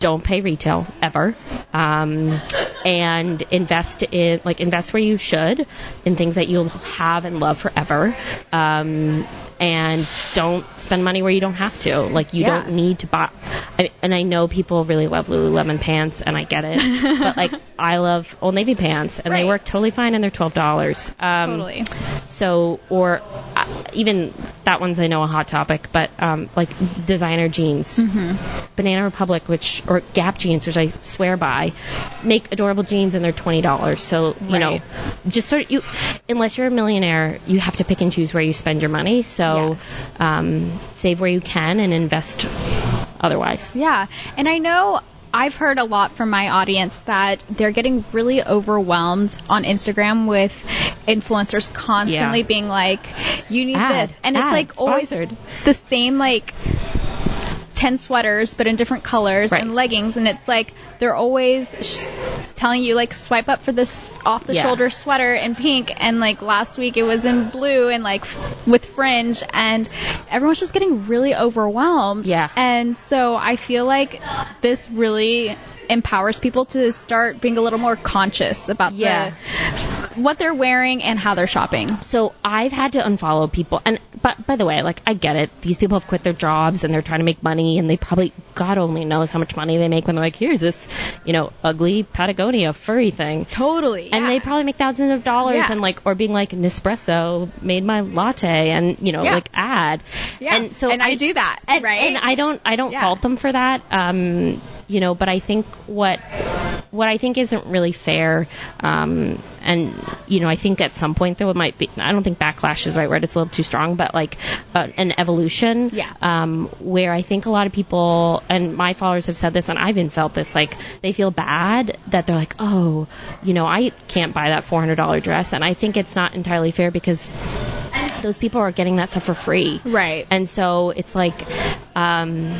Don't 0.00 0.22
pay 0.22 0.40
retail 0.40 0.86
ever, 1.02 1.34
um, 1.72 2.40
and 2.84 3.42
invest 3.50 4.02
in 4.02 4.40
like 4.44 4.60
invest 4.60 4.92
where 4.92 5.02
you 5.02 5.16
should 5.16 5.66
in 6.04 6.16
things 6.16 6.34
that 6.36 6.48
you'll 6.48 6.68
have 6.68 7.24
and 7.24 7.40
love 7.40 7.58
forever. 7.58 8.14
Um, 8.52 9.26
and 9.60 10.06
don't 10.34 10.64
spend 10.78 11.04
money 11.04 11.22
where 11.22 11.30
you 11.32 11.40
don't 11.40 11.54
have 11.54 11.78
to. 11.80 12.00
Like 12.00 12.32
you 12.34 12.42
Yeah. 12.42 12.62
don't 12.64 12.74
need 12.74 13.00
to 13.00 13.06
buy. 13.06 13.30
I, 13.78 13.90
and 14.02 14.14
I 14.14 14.22
know 14.22 14.48
people 14.48 14.84
really 14.84 15.06
love 15.06 15.26
Lululemon 15.28 15.80
pants, 15.80 16.20
and 16.22 16.36
I 16.36 16.44
get 16.44 16.64
it. 16.64 17.18
but 17.20 17.36
like 17.36 17.52
I 17.78 17.98
love 17.98 18.36
Old 18.40 18.54
Navy 18.54 18.74
pants, 18.74 19.18
and 19.18 19.34
they 19.34 19.44
work 19.44 19.64
totally 19.64 19.90
fine, 19.90 20.14
and 20.14 20.22
they're 20.22 20.30
twelve 20.30 20.54
dollars. 20.54 21.10
Um, 21.20 21.50
totally 21.50 21.84
so, 22.26 22.80
or 22.90 23.20
uh, 23.54 23.84
even 23.92 24.34
that 24.64 24.80
one's 24.80 24.98
I 24.98 25.06
know 25.06 25.22
a 25.22 25.26
hot 25.26 25.48
topic, 25.48 25.88
but 25.92 26.10
um, 26.18 26.50
like 26.56 26.70
designer 27.06 27.48
jeans, 27.48 27.98
Banana 28.76 29.04
Republic, 29.04 29.48
which 29.48 29.82
or 29.86 30.00
Gap 30.00 30.38
jeans, 30.38 30.66
which 30.66 30.76
I 30.76 30.88
swear 31.02 31.36
by, 31.36 31.72
make 32.24 32.52
adorable 32.52 32.82
jeans 32.82 33.14
and 33.14 33.24
they're 33.24 33.32
twenty 33.32 33.60
dollars. 33.60 34.02
So 34.02 34.36
you 34.42 34.58
know, 34.58 34.80
just 35.28 35.48
sort 35.48 35.62
of 35.64 35.70
you, 35.70 35.82
unless 36.28 36.58
you're 36.58 36.66
a 36.66 36.70
millionaire, 36.70 37.40
you 37.46 37.60
have 37.60 37.76
to 37.76 37.84
pick 37.84 38.00
and 38.00 38.12
choose 38.12 38.34
where 38.34 38.42
you 38.42 38.52
spend 38.52 38.80
your 38.82 38.90
money. 38.90 39.22
So 39.22 39.45
Yes. 39.54 40.04
um, 40.18 40.78
save 40.94 41.20
where 41.20 41.30
you 41.30 41.40
can 41.40 41.80
and 41.80 41.92
invest 41.92 42.46
otherwise. 43.20 43.74
Yeah, 43.74 44.06
and 44.36 44.48
I 44.48 44.58
know 44.58 45.00
I've 45.32 45.54
heard 45.56 45.78
a 45.78 45.84
lot 45.84 46.16
from 46.16 46.30
my 46.30 46.48
audience 46.48 46.98
that 47.00 47.42
they're 47.50 47.72
getting 47.72 48.04
really 48.12 48.42
overwhelmed 48.42 49.36
on 49.50 49.64
Instagram 49.64 50.26
with 50.26 50.52
influencers 51.06 51.72
constantly 51.72 52.40
Yeah. 52.40 52.46
being 52.46 52.68
like, 52.68 53.06
"You 53.50 53.64
need 53.66 53.76
Ad, 53.76 54.08
this," 54.08 54.16
and 54.24 54.36
it's 54.36 54.44
ad, 54.44 54.52
like 54.52 54.72
always 54.78 55.10
the 55.10 55.74
same 55.74 56.18
like. 56.18 56.54
10 57.76 57.98
sweaters 57.98 58.54
but 58.54 58.66
in 58.66 58.74
different 58.76 59.04
colors 59.04 59.52
Right. 59.52 59.60
and 59.62 59.74
leggings 59.74 60.16
and 60.16 60.26
it's 60.26 60.48
like 60.48 60.72
they're 60.98 61.14
always 61.14 61.68
sh- 61.82 62.06
telling 62.54 62.82
you 62.82 62.94
like 62.94 63.12
swipe 63.12 63.48
up 63.50 63.62
for 63.62 63.70
this 63.72 64.10
off 64.24 64.46
the 64.46 64.54
Yeah. 64.54 64.62
shoulder 64.62 64.88
sweater 64.88 65.34
in 65.34 65.54
pink 65.54 65.92
and 65.94 66.18
like 66.18 66.40
last 66.40 66.78
week 66.78 66.96
it 66.96 67.02
was 67.02 67.26
in 67.26 67.50
blue 67.50 67.90
and 67.90 68.02
like 68.02 68.22
f- 68.22 68.66
with 68.66 68.84
fringe 68.84 69.42
and 69.52 69.88
everyone's 70.30 70.58
just 70.58 70.72
getting 70.72 71.06
really 71.06 71.34
overwhelmed 71.34 72.26
Yeah. 72.26 72.48
and 72.56 72.96
so 72.96 73.36
I 73.36 73.56
feel 73.56 73.84
like 73.84 74.22
this 74.62 74.88
really 74.90 75.54
empowers 75.90 76.38
people 76.40 76.64
to 76.66 76.92
start 76.92 77.40
being 77.40 77.58
a 77.58 77.60
little 77.60 77.78
more 77.78 77.96
conscious 77.96 78.68
about 78.68 78.92
Yeah. 78.92 79.30
the 80.14 80.20
what 80.20 80.38
they're 80.38 80.54
wearing 80.54 81.02
and 81.02 81.18
how 81.18 81.34
they're 81.34 81.46
shopping. 81.46 81.88
So 82.02 82.34
I've 82.44 82.72
had 82.72 82.92
to 82.92 83.00
unfollow 83.00 83.52
people, 83.52 83.82
and 83.84 84.00
but 84.22 84.46
by 84.46 84.56
the 84.56 84.64
way, 84.64 84.82
like 84.82 85.02
I 85.06 85.14
get 85.14 85.36
it. 85.36 85.50
These 85.60 85.78
people 85.78 85.98
have 85.98 86.08
quit 86.08 86.22
their 86.22 86.32
jobs 86.32 86.84
and 86.84 86.92
they're 86.94 87.02
trying 87.02 87.20
to 87.20 87.24
make 87.24 87.42
money, 87.42 87.78
and 87.78 87.88
they 87.88 87.96
probably 87.96 88.32
God 88.54 88.78
only 88.78 89.04
knows 89.04 89.30
how 89.30 89.38
much 89.38 89.54
money 89.56 89.76
they 89.76 89.88
make 89.88 90.06
when 90.06 90.16
they're 90.16 90.24
like, 90.24 90.36
here's 90.36 90.60
this, 90.60 90.88
you 91.24 91.32
know, 91.32 91.52
ugly 91.62 92.02
Patagonia 92.02 92.72
furry 92.72 93.10
thing. 93.10 93.44
Totally. 93.46 94.10
And 94.12 94.26
they 94.26 94.40
probably 94.40 94.64
make 94.64 94.76
thousands 94.76 95.12
of 95.12 95.22
dollars 95.24 95.56
Yeah. 95.56 95.72
and 95.72 95.80
like 95.80 96.00
or 96.06 96.14
being 96.14 96.32
like 96.32 96.50
Nespresso 96.50 97.50
made 97.62 97.84
my 97.84 98.00
latte 98.00 98.70
and 98.70 98.96
you 99.00 99.12
know 99.12 99.22
Yeah. 99.22 99.34
like 99.34 99.50
ad. 99.54 100.02
Yeah. 100.40 100.56
And 100.56 100.74
so 100.76 100.90
And 100.90 101.02
I 101.02 101.14
do 101.14 101.34
that, 101.34 101.60
and, 101.68 101.82
right? 101.84 102.02
And 102.02 102.16
I 102.16 102.34
don't 102.34 102.60
I 102.64 102.76
don't 102.76 102.92
Yeah. 102.92 103.02
fault 103.02 103.20
them 103.22 103.36
for 103.36 103.52
that. 103.52 103.82
Um 103.90 104.60
you 104.86 105.00
know, 105.00 105.14
but 105.14 105.28
I 105.28 105.40
think 105.40 105.66
what 105.86 106.20
what 106.90 107.08
I 107.08 107.18
think 107.18 107.36
isn't 107.38 107.66
really 107.66 107.92
fair, 107.92 108.48
um, 108.80 109.42
and 109.60 109.94
you 110.26 110.40
know, 110.40 110.48
I 110.48 110.56
think 110.56 110.80
at 110.80 110.94
some 110.94 111.14
point 111.14 111.38
there 111.38 111.52
might 111.52 111.78
be. 111.78 111.90
I 111.96 112.12
don't 112.12 112.22
think 112.22 112.38
backlash 112.38 112.86
is 112.86 112.94
the 112.94 113.00
right 113.00 113.10
word; 113.10 113.24
it's 113.24 113.34
a 113.34 113.40
little 113.40 113.52
too 113.52 113.62
strong, 113.62 113.96
but 113.96 114.14
like 114.14 114.36
uh, 114.74 114.88
an 114.96 115.12
evolution. 115.18 115.90
Yeah. 115.92 116.12
Um, 116.22 116.68
where 116.80 117.12
I 117.12 117.22
think 117.22 117.46
a 117.46 117.50
lot 117.50 117.66
of 117.66 117.72
people 117.72 118.42
and 118.48 118.76
my 118.76 118.94
followers 118.94 119.26
have 119.26 119.36
said 119.36 119.52
this, 119.52 119.68
and 119.68 119.78
I've 119.78 119.96
even 119.96 120.10
felt 120.10 120.34
this, 120.34 120.54
like 120.54 120.76
they 121.02 121.12
feel 121.12 121.30
bad 121.30 121.98
that 122.08 122.26
they're 122.26 122.36
like, 122.36 122.54
oh, 122.58 123.06
you 123.42 123.54
know, 123.54 123.66
I 123.66 123.90
can't 124.08 124.34
buy 124.34 124.50
that 124.50 124.64
four 124.64 124.80
hundred 124.80 124.96
dollar 124.96 125.20
dress, 125.20 125.52
and 125.52 125.64
I 125.64 125.74
think 125.74 125.96
it's 125.96 126.14
not 126.14 126.34
entirely 126.34 126.70
fair 126.70 126.90
because 126.90 127.28
those 128.22 128.38
people 128.38 128.60
are 128.60 128.72
getting 128.72 128.96
that 128.96 129.10
stuff 129.10 129.24
for 129.24 129.34
free. 129.34 129.80
Right. 129.84 130.26
And 130.30 130.48
so 130.48 130.90
it's 130.90 131.14
like, 131.14 131.42
um, 131.96 132.54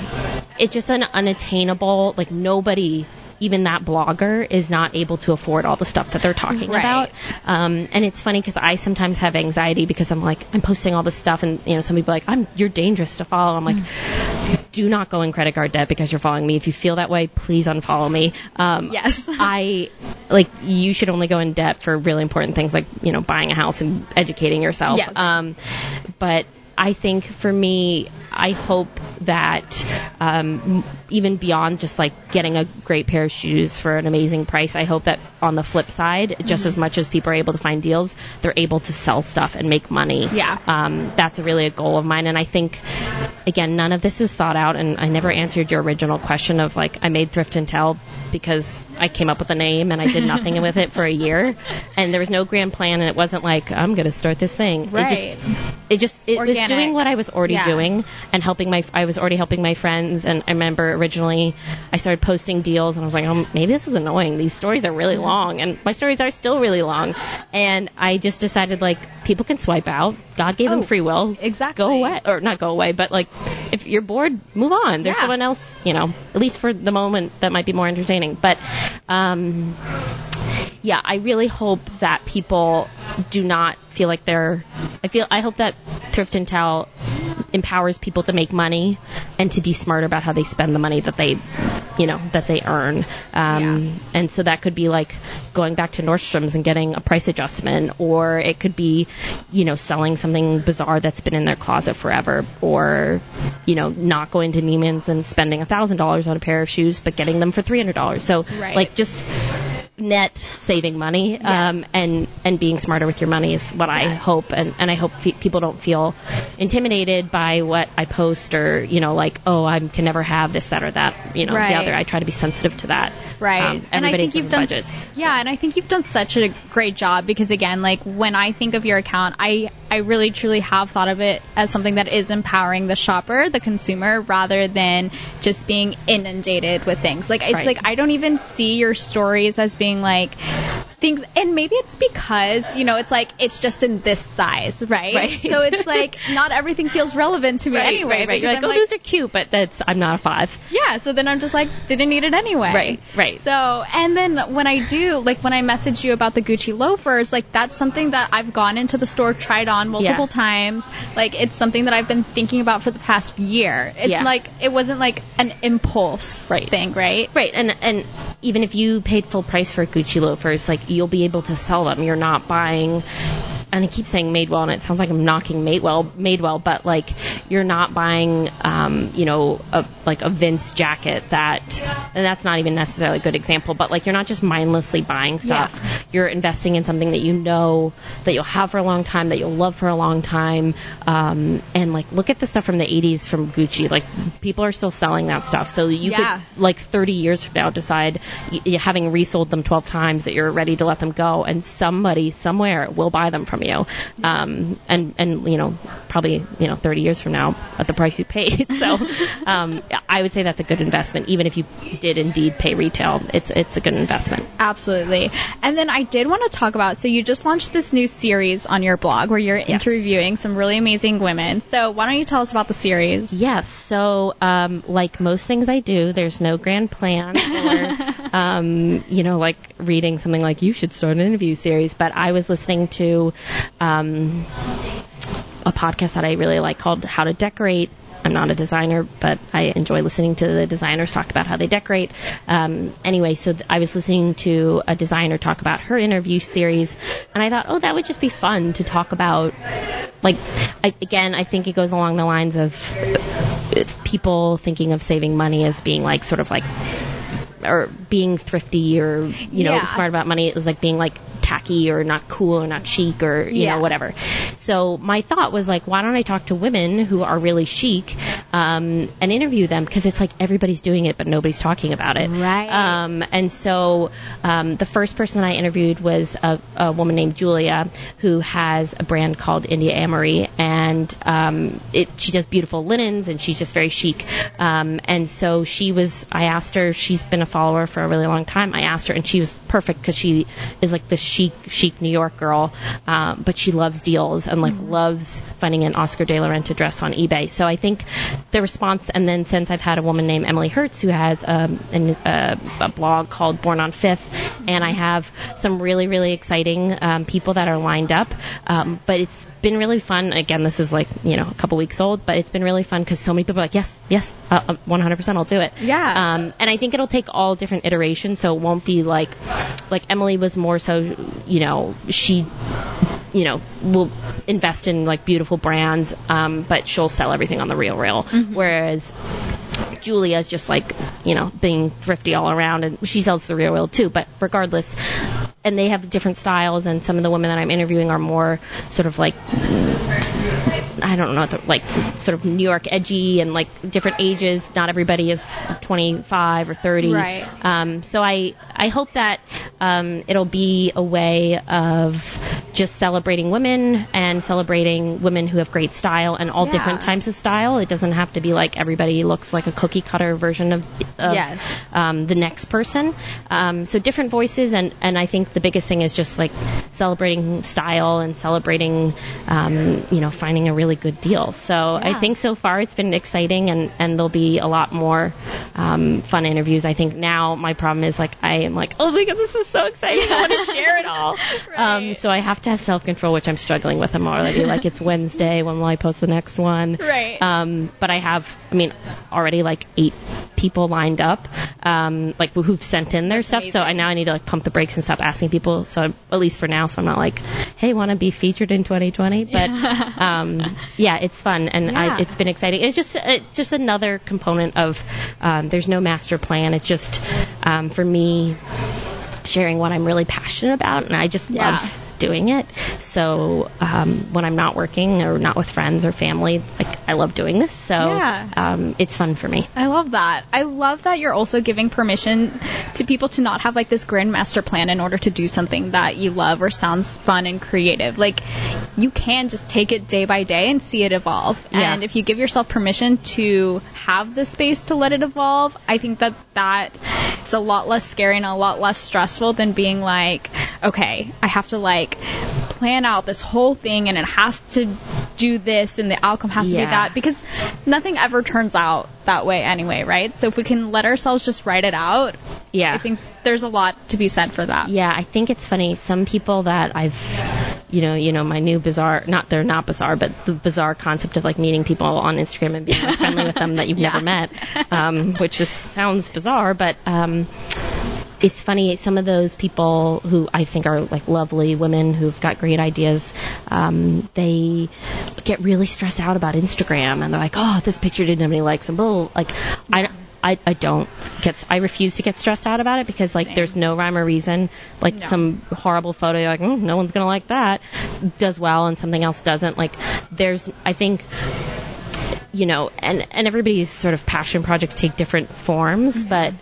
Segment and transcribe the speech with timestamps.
[0.58, 3.04] it's just an unattainable, like nobody,
[3.38, 6.78] even that blogger, is not able to afford all the stuff that they're talking Right.
[6.80, 7.10] about.
[7.44, 11.02] Um, and it's funny because I sometimes have anxiety because I'm like, I'm posting all
[11.02, 13.54] this stuff and, you know, some people are like, I'm, you're dangerous to follow.
[13.56, 13.76] I'm like,
[14.72, 16.56] do not go in credit card debt because you're following me.
[16.56, 18.32] If you feel that way, please unfollow me.
[18.56, 19.28] Um, Yes.
[19.30, 19.90] I
[20.30, 23.50] like you should only go in debt for really important things like you know buying
[23.50, 24.96] a house and educating yourself.
[24.98, 25.14] Yes.
[25.16, 25.56] Um,
[26.18, 26.46] but
[26.78, 28.88] I think for me, I hope
[29.22, 29.84] that
[30.20, 34.76] um, even beyond just like getting a great pair of shoes for an amazing price,
[34.76, 36.68] I hope that on the flip side, just Mm-hmm.
[36.68, 39.68] as much as people are able to find deals, they're able to sell stuff and
[39.70, 40.28] make money.
[40.32, 40.58] Yeah.
[40.66, 42.80] Um, that's really a goal of mine, and I think
[43.46, 46.76] again, none of this is thought out, and I never answered your original question of
[46.76, 47.98] like I made Thrift and Tell
[48.32, 51.10] because I came up with a name and I did nothing with it for a
[51.10, 51.56] year,
[51.96, 54.90] and there was no grand plan, and it wasn't like I'm gonna start this thing.
[54.90, 55.12] Right.
[55.12, 55.38] It just,
[55.88, 56.84] it just, it was Organic.
[56.84, 57.64] doing what I was already Yeah.
[57.64, 61.54] doing and helping my, I was already helping my friends, and I remember originally
[61.92, 64.36] I started posting deals, and I was like, oh, maybe this is annoying.
[64.38, 67.14] These stories are really long, and my stories are still really long,
[67.52, 70.14] and I just decided like people can swipe out.
[70.36, 71.36] God gave Oh, them free will.
[71.40, 71.82] exactly.
[71.84, 73.28] Go away or not go away, but like
[73.72, 75.02] if you're bored, move on.
[75.02, 75.20] There's Yeah.
[75.22, 78.34] someone else, you know, at least for the moment that might be more entertaining.
[78.40, 78.58] But
[79.08, 79.76] um
[80.86, 82.88] yeah, I really hope that people
[83.30, 84.64] do not feel like they're
[85.02, 85.74] I feel I hope that
[86.12, 86.88] thrift and tell
[87.52, 88.98] empowers people to make money
[89.38, 91.38] and to be smart about how they spend the money that they
[91.98, 93.04] you know that they earn.
[93.32, 95.14] Um, and so that could be like
[95.54, 99.08] going back to Nordstrom's and getting a price adjustment or it could be
[99.50, 103.20] you know selling something bizarre that's been in their closet forever or
[103.66, 106.68] you know not going to Neiman's and spending a thousand dollars on a pair of
[106.68, 108.24] shoes but getting them for three hundred dollars.
[108.24, 108.76] So Right.
[108.76, 109.24] like just
[109.98, 114.52] net saving money um, and and being smarter with your money is what I hope
[114.52, 116.14] and and I hope fe- people don't feel
[116.58, 120.68] intimidated by what I post or you know like oh I can never have this
[120.68, 121.70] that or that you know Right.
[121.72, 121.94] the other.
[121.94, 123.76] I try to be sensitive to that Right.
[123.76, 126.48] um, and I think you've done budgets Yeah, and I think you've done such a
[126.70, 130.60] great job because again, like when I think of your account, I I really truly
[130.60, 135.10] have thought of it as something that is empowering the shopper, the consumer rather than
[135.42, 137.30] just being inundated with things.
[137.30, 137.66] Like it's Right.
[137.66, 140.32] like I don't even see your stories as being like
[140.98, 145.14] things and maybe it's because, you know, it's like it's just in this size, right?
[145.14, 145.40] Right.
[145.46, 148.18] So it's like not everything feels relevant to me right, anyway.
[148.20, 148.40] right, right.
[148.40, 151.28] You're like oh those are cute but that's I'm not a five yeah, so then
[151.28, 152.72] I'm just like, didn't need it anyway.
[152.74, 153.40] Right, right.
[153.40, 157.32] So, and then when I do, like when I message you about the Gucci loafers,
[157.32, 160.42] like that's something that I've gone into the store, tried on multiple Yeah.
[160.42, 160.84] times.
[161.14, 163.92] Like it's something that I've been thinking about for the past year.
[163.96, 164.22] It's Yeah.
[164.22, 166.68] like, it wasn't like an impulse Right.
[166.68, 167.30] thing, right?
[167.34, 168.04] Right, and and
[168.46, 171.84] even if you paid full price for Gucci loafers, like you'll be able to sell
[171.84, 172.02] them.
[172.02, 173.02] You're not buying.
[173.72, 177.10] And I keep saying Madewell, and it sounds like I'm knocking Madewell, Madewell, but like
[177.50, 181.78] you're not buying, um, you know, a, like a Vince jacket that,
[182.14, 185.40] and that's not even necessarily a good example, but like you're not just mindlessly buying
[185.40, 186.06] stuff.
[186.12, 187.92] You're investing in something that you know
[188.24, 190.74] that you'll have for a long time, that you'll love for a long time,
[191.06, 193.90] um, and like look at the stuff from the 80s from Gucci.
[193.90, 194.04] Like
[194.40, 196.40] people are still selling that stuff, so you Yeah.
[196.54, 198.20] could like 30 years from now decide
[198.52, 202.30] y- having resold them 12 times that you're ready to let them go and somebody
[202.30, 203.86] somewhere will buy them from you
[204.24, 205.76] um and and you know
[206.08, 208.98] probably you know 30 years from now at the price you paid so
[209.46, 211.64] um i would say that's a good investment even if you
[212.00, 215.30] did indeed pay retail it's it's a good investment Absolutely.
[215.62, 218.66] And then I did want to talk about so you just launched this new series
[218.66, 221.60] on your blog where you're interviewing some really amazing women.
[221.60, 223.32] So why don't you tell us about the series?
[223.32, 223.68] Yes.
[223.68, 229.38] So, um, like most things I do, there's no grand plan or, um, you know,
[229.38, 231.94] like reading something like you should start an interview series.
[231.94, 233.32] But I was listening to
[233.80, 234.46] um,
[235.64, 237.90] a podcast that I really like called How to Decorate
[238.26, 241.68] I'm not a designer, but I enjoy listening to the designers talk about how they
[241.68, 242.10] decorate.
[242.48, 246.96] Um, anyway, so th- I was listening to a designer talk about her interview series,
[247.32, 249.54] and I thought, oh, that would just be fun to talk about.
[250.24, 250.38] Like,
[250.82, 252.74] I, again, I think it goes along the lines of
[254.02, 256.64] people thinking of saving money as being like sort of like
[257.62, 259.84] or being thrifty or you know Yeah.
[259.84, 260.48] smart about money.
[260.48, 263.76] It was like being like tacky or not cool or not chic or you Yeah.
[263.76, 264.14] know whatever.
[264.56, 268.14] So my thought was like, why don't I talk to women who are really chic
[268.52, 272.28] um, and interview them because it's like everybody's doing it but nobody's talking about it.
[272.30, 272.68] Right.
[272.68, 274.10] Um, and so
[274.42, 278.94] um, the first person that I interviewed was a, a woman named Julia who has
[278.98, 283.74] a brand called India Amory and um, it she does beautiful linens and she's just
[283.74, 284.24] very chic.
[284.58, 288.26] Um, and so she was I asked her she's been a follower for a really
[288.26, 288.74] long time.
[288.74, 290.46] I asked her and she was perfect because she
[290.80, 292.72] is like the chic chic New York girl,
[293.06, 297.02] um, but she loves deals and like loves finding an Oscar de la Renta dress
[297.02, 297.50] on eBay.
[297.50, 298.04] So I think
[298.52, 301.84] the response and then since I've had a woman named Emily Hertz who has um,
[301.92, 304.30] an, uh, a blog called Born on Fifth,
[304.66, 308.32] and I have some really really exciting um, people that are lined up.
[308.66, 310.32] Um, but it's been really fun.
[310.32, 313.02] Again, this is like you know a couple weeks old, but it's been really fun
[313.02, 315.72] because so many people are like yes yes uh, uh, 100% I'll do it.
[315.80, 316.34] Yeah.
[316.34, 319.30] Um, and I think it'll take all different iterations, so it won't be like
[319.90, 321.15] like Emily was more so
[321.46, 322.46] you know she
[323.32, 324.10] you know will
[324.46, 328.54] invest in like beautiful brands, um, but she'll sell everything on the RealReal.
[328.54, 329.12] Whereas
[330.00, 330.92] Julia's just like,
[331.24, 334.94] you know, being thrifty all around and she sells the RealReal too, but regardless,
[335.66, 338.60] and they have different styles and some of the women that I'm interviewing are more
[338.88, 341.82] sort of like, I don't know, like
[342.18, 344.72] sort of New York edgy and like different ages.
[344.76, 345.44] Not everybody is
[345.80, 347.12] 25 or 30.
[347.12, 347.48] Right.
[347.62, 349.40] Um, so I, I hope that,
[349.80, 352.38] um, it'll be a way of
[352.76, 356.72] just celebrating women and celebrating women who have great style and all Yeah.
[356.72, 357.78] different types of style.
[357.78, 360.84] It doesn't have to be like everybody looks like a cookie cutter version of,
[361.18, 361.82] of Yes.
[361.92, 363.14] um, the next person.
[363.50, 366.52] Um, so different voices, and and I think the biggest thing is just like
[366.92, 369.14] celebrating style and celebrating,
[369.46, 371.52] um, you know, finding a really good deal.
[371.52, 375.32] So I think so far it's been exciting, and and there'll be a lot more
[375.74, 376.84] um, fun interviews.
[376.84, 379.66] I think now my problem is like I am like, oh my god, this is
[379.66, 380.24] so exciting!
[380.30, 381.36] I want to share it all.
[381.76, 384.14] Um, so I have to have self control, which I'm struggling with.
[384.14, 385.62] I'm already like it's Wednesday.
[385.62, 386.96] When will I post the next one?
[387.00, 387.40] Right.
[387.40, 388.92] Um, but I have, I mean,
[389.32, 390.14] already like eight
[390.56, 391.48] people lined up,
[391.82, 393.64] um, like who've sent in their stuff.
[393.64, 395.84] So I now I need to like pump the brakes and stop asking people.
[395.84, 398.72] So I'm, at least for now, so I'm not like, hey, want to be featured
[398.72, 399.44] in 2020?
[399.56, 399.70] But
[400.20, 402.16] um, yeah, it's fun and Yeah.
[402.16, 402.80] I, it's been exciting.
[402.82, 405.02] It's just it's just another component of
[405.40, 406.74] um, there's no master plan.
[406.74, 407.20] It's just
[407.62, 408.56] um, for me
[409.44, 411.72] sharing what I'm really passionate about, and I just Yeah.
[411.72, 412.66] love doing it.
[412.98, 417.34] So um, when I'm not working or not with friends or family, like I love
[417.34, 417.72] doing this.
[417.72, 418.48] So Yeah.
[418.56, 419.68] um, it's fun for me.
[419.74, 420.44] I love that.
[420.52, 422.58] I love that you're also giving permission
[422.94, 425.92] to people to not have like this grand master plan in order to do something
[425.92, 428.18] that you love or sounds fun and creative.
[428.18, 428.40] Like
[428.96, 431.64] you can just take it day by day and see it evolve.
[431.72, 431.92] Yeah.
[431.94, 435.98] And if you give yourself permission to have the space to let it evolve, I
[435.98, 436.98] think that that
[437.42, 440.50] is a lot less scary and a lot less stressful than being like,
[440.82, 444.96] okay, I have to like plan out this whole thing and it has to
[445.36, 447.42] do this and the outcome has to be that because
[447.86, 450.34] nothing ever turns out that way anyway, right?
[450.34, 452.36] So if we can let ourselves just write it out,
[452.72, 452.94] Yeah.
[452.94, 454.88] I think there's a lot to be said for that.
[454.88, 455.94] Yeah, I think it's funny.
[455.94, 457.14] Some people that I've,
[457.90, 461.36] you know, you know, my new bizarre, not they're not bizarre, but the bizarre concept
[461.36, 464.50] of like meeting people on Instagram and being friendly with them that you've never met,
[464.92, 467.46] um, which just sounds bizarre, but um,
[468.46, 468.94] it's funny.
[468.94, 473.34] Some of those people who I think are like lovely women who've got great ideas,
[473.66, 474.88] um, they
[475.42, 478.60] get really stressed out about Instagram and they're like, oh, this picture didn't have any
[478.60, 479.28] likes and blah.
[479.34, 479.46] I,
[480.44, 481.08] I, I don't
[481.42, 483.56] get, I refuse to get stressed out about it because like Same.
[483.56, 484.70] there's no rhyme or reason.
[485.00, 485.26] Like No.
[485.26, 487.80] some horrible photo, you're like, mm, no one's gonna like that,
[488.38, 489.76] does well and something else doesn't.
[489.76, 489.96] Like
[490.30, 491.24] there's, I think,
[492.56, 496.54] you know, and, and everybody's sort of passion projects take different forms, but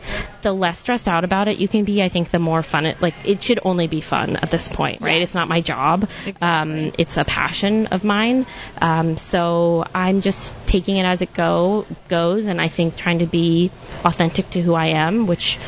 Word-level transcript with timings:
the 0.42 0.53
less 0.53 0.78
stressed 0.78 1.07
out 1.07 1.24
about 1.24 1.49
it 1.49 1.59
you 1.59 1.68
can 1.68 1.84
be, 1.84 2.03
I 2.03 2.09
think 2.09 2.30
the 2.30 2.38
more 2.38 2.62
fun 2.62 2.86
it, 2.86 3.01
like, 3.01 3.14
it 3.24 3.42
should 3.42 3.61
only 3.64 3.86
be 3.86 4.01
fun 4.01 4.36
at 4.36 4.51
this 4.51 4.68
point, 4.68 5.01
right? 5.01 5.20
Yes. 5.20 5.28
It's 5.28 5.34
not 5.34 5.49
my 5.49 5.61
job. 5.61 6.09
Um, 6.42 6.92
it's 6.99 7.16
a 7.16 7.24
passion 7.24 7.86
of 7.88 8.03
mine. 8.03 8.47
Um, 8.78 9.16
so 9.16 9.84
I'm 9.95 10.20
just 10.20 10.53
taking 10.66 10.97
it 10.97 11.07
as 11.07 11.22
it 11.22 11.32
go, 11.32 11.86
goes, 12.09 12.47
and 12.47 12.61
I 12.61 12.68
think 12.68 12.97
trying 12.97 13.20
to 13.20 13.26
be 13.26 13.70
authentic 14.05 14.51
to 14.51 14.62
who 14.62 14.74
I 14.74 14.86
am, 14.86 15.26
which, 15.26 15.59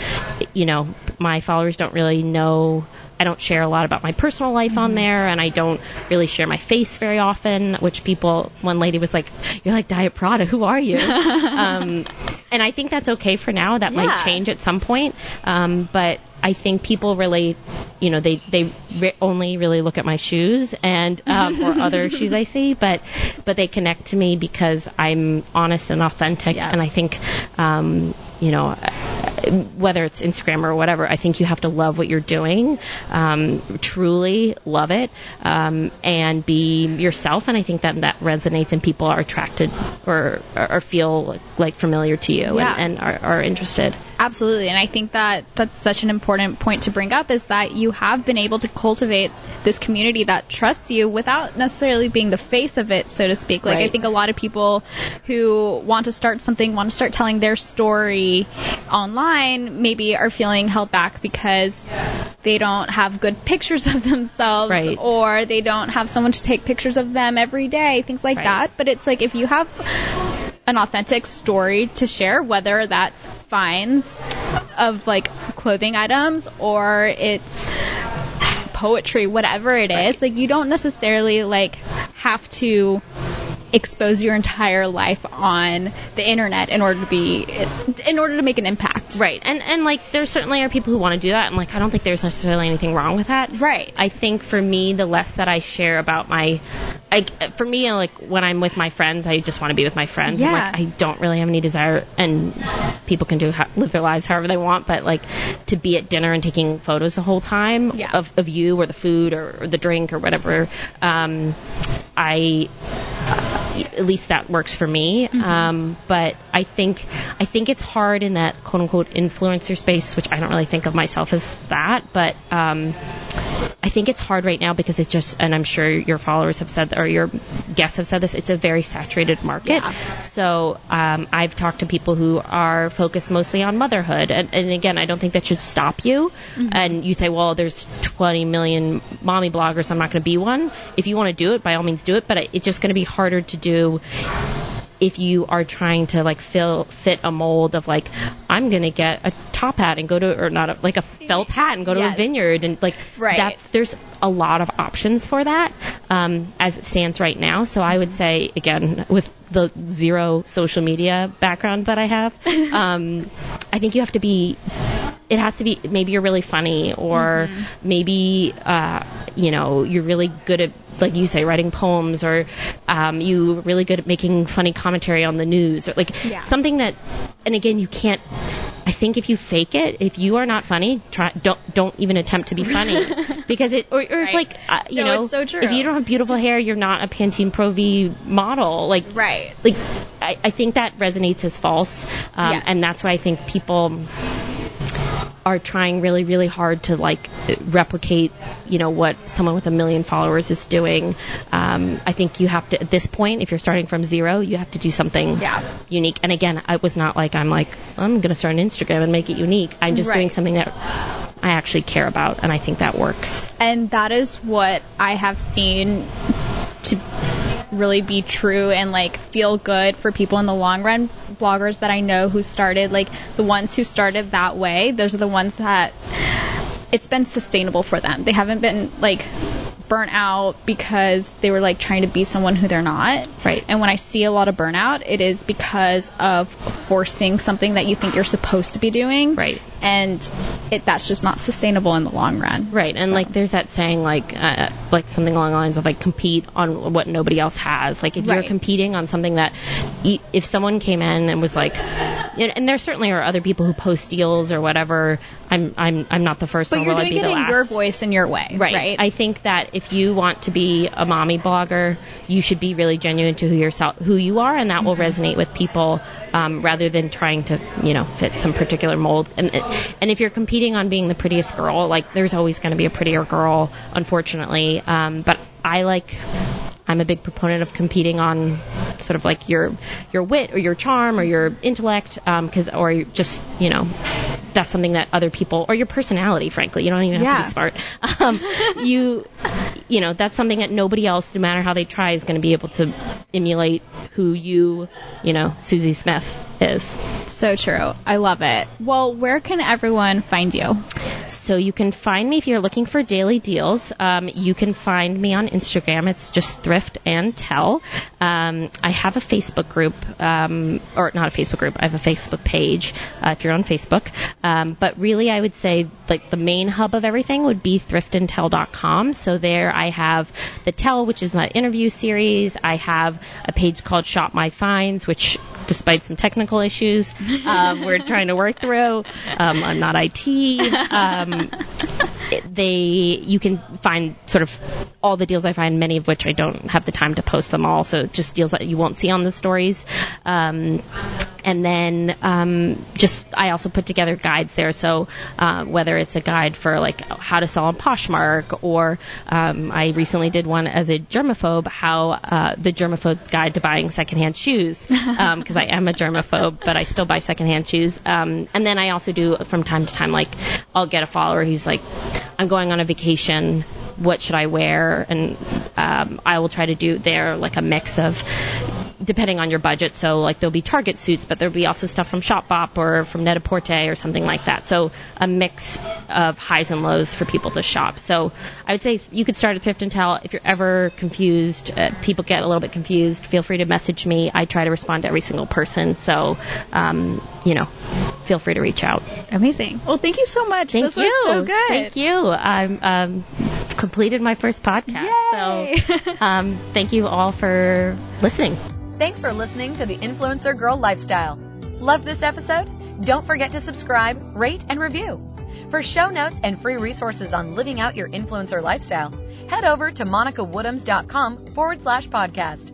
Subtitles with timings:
[0.52, 2.86] you know, my followers don't really know
[3.18, 6.26] I don't share a lot about my personal life on there, and I don't really
[6.26, 7.74] share my face very often.
[7.76, 9.26] Which people, one lady was like,
[9.64, 10.44] "You're like Diet Prada.
[10.44, 12.06] Who are you?" um,
[12.50, 13.78] and I think that's okay for now.
[13.78, 13.96] That Yeah.
[14.06, 15.14] might change at some point,
[15.44, 17.56] um, but I think people really,
[18.00, 22.10] you know they they re- only really look at my shoes and um, or other
[22.18, 23.00] shoes I see, but
[23.44, 26.70] but they connect to me because I'm honest and authentic, Yeah.
[26.70, 27.18] and I think.
[27.58, 28.74] Um, you know,
[29.76, 32.78] whether it's Instagram or whatever, I think you have to love what you're doing,
[33.10, 35.10] um, truly love it,
[35.42, 37.48] um, and be yourself.
[37.48, 39.70] And I think that that resonates and people are attracted
[40.06, 42.74] or or feel like familiar to you Yeah.
[42.76, 43.96] and, and are, are interested.
[44.18, 44.68] Absolutely.
[44.68, 47.90] And I think that that's such an important point to bring up is that you
[47.90, 49.30] have been able to cultivate
[49.64, 53.64] this community that trusts you without necessarily being the face of it, so to speak.
[53.64, 54.82] Like, I think a lot of people
[55.26, 58.25] who want to start something, want to start telling their story
[58.90, 61.84] online, maybe are feeling held back because
[62.42, 64.96] they don't have good pictures of themselves Right.
[65.00, 68.44] or they don't have someone to take pictures of them every day, things like Right.
[68.44, 68.70] that.
[68.76, 69.68] But it's like if you have
[70.66, 74.20] an authentic story to share, whether that's finds
[74.78, 77.66] of like clothing items or it's
[78.72, 80.22] poetry, whatever it is, Right.
[80.22, 81.76] like you don't necessarily like
[82.16, 83.00] have to
[83.72, 87.46] expose your entire life on the internet in order to be
[88.06, 89.16] in order to make an impact.
[89.16, 89.40] Right.
[89.42, 91.78] And and like there certainly are people who want to do that and like I
[91.78, 93.60] don't think there's necessarily anything wrong with that.
[93.60, 93.92] Right.
[93.96, 96.60] I think for me the less that I share about my
[97.10, 97.22] I
[97.56, 100.06] for me like when I'm with my friends I just want to be with my
[100.06, 100.52] friends and Yeah.
[100.52, 102.52] like I don't really have any desire and
[103.06, 105.22] people can do live their lives however they want but like
[105.66, 108.10] to be at dinner and taking photos the whole time Yeah.
[108.12, 110.68] of of you or the food or, or the drink or whatever
[111.00, 111.54] um
[112.16, 112.68] I
[113.76, 115.28] at least that works for me.
[115.28, 117.04] Um, but I think
[117.38, 120.86] I think it's hard in that quote unquote influencer space, which I don't really think
[120.86, 122.12] of myself as that.
[122.12, 122.94] But um,
[123.82, 126.70] I think it's hard right now because it's just, and I'm sure your followers have
[126.70, 127.30] said, or your
[127.74, 129.82] guests have said this, it's a very saturated market.
[129.82, 130.20] Yeah.
[130.20, 134.98] So um, I've talked to people who are focused mostly on motherhood, and, and again,
[134.98, 136.32] I don't think that should stop you.
[136.56, 140.72] And you say, well, there's 20 million mommy bloggers, I'm not going to be one.
[140.96, 142.26] If you want to do it, by all means, do it.
[142.26, 144.00] But it's just going to be harder to do
[145.00, 148.08] if you are trying to like fill fit a mold of like
[148.48, 151.48] I'm gonna get a top hat and go to or not a, like a felt
[151.50, 153.36] hat and go to a vineyard and like Right.
[153.36, 155.72] that's there's a lot of options for that
[156.08, 157.64] um, as it stands right now.
[157.64, 162.34] So I would say again with the zero social media background that I have,
[162.72, 163.30] um,
[163.72, 164.56] I think you have to be.
[165.28, 167.48] It has to be maybe you're really funny or
[167.82, 169.02] maybe uh,
[169.34, 170.70] you know you're really good at
[171.00, 172.46] like you say writing poems or
[172.88, 176.42] um, you really good at making funny commentary on the news or like Yeah.
[176.42, 176.94] something that
[177.44, 178.20] and again you can't
[178.88, 182.16] I think if you fake it, if you are not funny, try don't don't even
[182.16, 183.04] attempt to be funny
[183.48, 184.32] because it or, or Right.
[184.34, 185.60] like uh, you No, know it's so true.
[185.60, 188.88] if you don't have beautiful hair, you're not a Pantene Pro V model.
[188.88, 189.54] Like Right.
[189.64, 189.76] like
[190.22, 192.62] I, I think that resonates as false, um, Yeah.
[192.64, 193.90] and that's why I think people
[195.46, 197.30] are trying really really hard to like
[197.68, 198.32] replicate
[198.66, 201.14] you know what someone with a million followers is doing.
[201.52, 204.56] Um, i think you have to at this point if you're starting from zero you
[204.56, 205.78] have to do something Yeah.
[205.88, 206.18] unique.
[206.24, 209.12] And again i was not like i'm like i'm going to start an instagram and
[209.12, 209.72] make it unique.
[209.80, 210.68] I'm just doing something that
[211.42, 213.54] i actually care about and i think that works.
[213.60, 216.08] And that is what I have seen
[216.82, 216.96] to
[217.78, 221.10] really be true and like feel good for people in the long run.
[221.32, 225.18] Bloggers that I know who started, like the ones who started that way, those are
[225.18, 225.92] the ones that
[226.92, 228.24] it's been sustainable for them.
[228.24, 229.24] They haven't been like
[229.88, 233.28] burnt out because they were like trying to be someone who they're not.
[233.44, 233.64] Right.
[233.68, 237.86] And when I see a lot of burnout, it is because of forcing something that
[237.86, 239.34] you think you're supposed to be doing.
[239.34, 239.60] Right.
[239.82, 240.28] And
[240.70, 242.70] it that's just not sustainable in the long run.
[242.72, 245.84] Right, and So- like there's that saying like uh, like something along the lines of
[245.84, 248.02] like compete on what nobody else has.
[248.02, 249.52] Like if you're competing on something that
[250.02, 253.72] e- if someone came in and was like, and there certainly are other people who
[253.74, 255.18] post deals or whatever.
[255.48, 257.34] I'm I'm I'm not the first But nor you're will I doing be the in
[257.34, 257.50] last.
[257.50, 258.74] your voice and your way, Right.
[258.74, 258.96] right?
[258.98, 261.96] I think that if you want to be a mommy blogger,
[262.26, 265.36] you should be really genuine to who yourself, who you are, and that will resonate
[265.36, 266.00] with people
[266.36, 269.32] um, rather than trying to, you know, fit some particular mold.
[269.38, 272.76] And and if you're competing on being the prettiest girl, like there's always going to
[272.76, 274.82] be a prettier girl, unfortunately.
[274.86, 276.14] Um, but I like.
[276.88, 278.58] I'm a big proponent of competing on
[279.00, 279.72] sort of like your
[280.12, 283.88] your wit or your charm or your intellect, because or just you know
[284.54, 287.42] that's something that other people or your personality, frankly, you don't even have Yeah.
[287.42, 287.74] to be smart.
[288.20, 288.40] Um,
[288.84, 289.26] you
[289.88, 292.40] you know that's something that nobody else, no matter how they try, is going to
[292.40, 292.92] be able to
[293.34, 293.82] emulate
[294.14, 294.88] who you
[295.22, 296.96] you know Susie Smith is.
[297.26, 297.92] So true.
[298.06, 298.68] I love it.
[298.80, 300.84] Well, where can everyone find you?
[301.28, 303.92] So you can find me if you're looking for daily deals.
[303.98, 306.08] Um, you can find me on Instagram.
[306.08, 307.82] It's just thrift and tell.
[308.20, 311.76] Um, I have a Facebook group, um, or not a Facebook group.
[311.78, 314.08] I have a Facebook page uh, if you're on Facebook.
[314.42, 319.12] Um, but really, I would say like the main hub of everything would be thriftandtell.com.
[319.12, 320.32] So there, I have
[320.64, 322.56] the Tell, which is my interview series.
[322.62, 327.14] I have a page called Shop My Finds, which despite some technical issues
[327.46, 329.04] um, we're trying to work through.
[329.38, 330.26] Um, I'm not IT.
[330.92, 331.50] Um,
[332.52, 334.50] they, you can find sort of
[335.06, 337.50] all the deals I find, many of which I don't have the time to post
[337.50, 339.84] them all, so just deals that you won't see on the stories.
[340.24, 340.82] Um,
[341.44, 344.72] and then um, just I also put together guides there.
[344.72, 345.06] So
[345.38, 348.98] uh, whether it's a guide for like how to sell on Poshmark, or
[349.28, 353.90] um, I recently did one as a germaphobe, how uh, the germaphobe's guide to buying
[353.90, 358.00] secondhand shoes, because um, I am a germaphobe, but I still buy secondhand shoes.
[358.04, 360.34] Um, and then I also do from time to time like
[360.74, 361.80] I'll get a follower who's like,
[362.38, 363.64] I'm going on a vacation
[363.96, 365.06] what should I wear?
[365.08, 365.36] And
[365.76, 368.22] um, I will try to do there like a mix of
[369.06, 369.94] depending on your budget.
[369.94, 373.24] So like there'll be Target suits, but there'll be also stuff from Shopbop or from
[373.24, 374.66] Net-a-Porter or something like that.
[374.66, 375.78] So a mix
[376.08, 377.98] of highs and lows for people to shop.
[377.98, 378.32] So
[378.66, 380.16] I would say you could start at Thrift and Tell.
[380.22, 384.06] If you're ever confused, uh, people get a little bit confused, feel free to message
[384.06, 384.30] me.
[384.32, 385.96] I try to respond to every single person.
[385.96, 386.36] So,
[386.72, 387.66] um, you know,
[388.24, 389.02] feel free to reach out.
[389.30, 389.80] Amazing.
[389.86, 390.72] Well, thank you so much.
[390.72, 391.04] Thank this you.
[391.04, 391.68] was so good.
[391.68, 392.28] Thank you.
[392.28, 393.24] I'm um,
[393.76, 395.04] completed my first podcast.
[395.32, 395.76] Yay.
[395.76, 398.58] So um, thank you all for listening.
[398.98, 401.36] Thanks for listening to the Influencer Girl Lifestyle.
[401.80, 402.70] Love this episode?
[403.04, 405.20] Don't forget to subscribe, rate, and review.
[405.70, 409.12] For show notes and free resources on living out your influencer lifestyle,
[409.50, 412.72] head over to monicawoodhams.com forward slash podcast.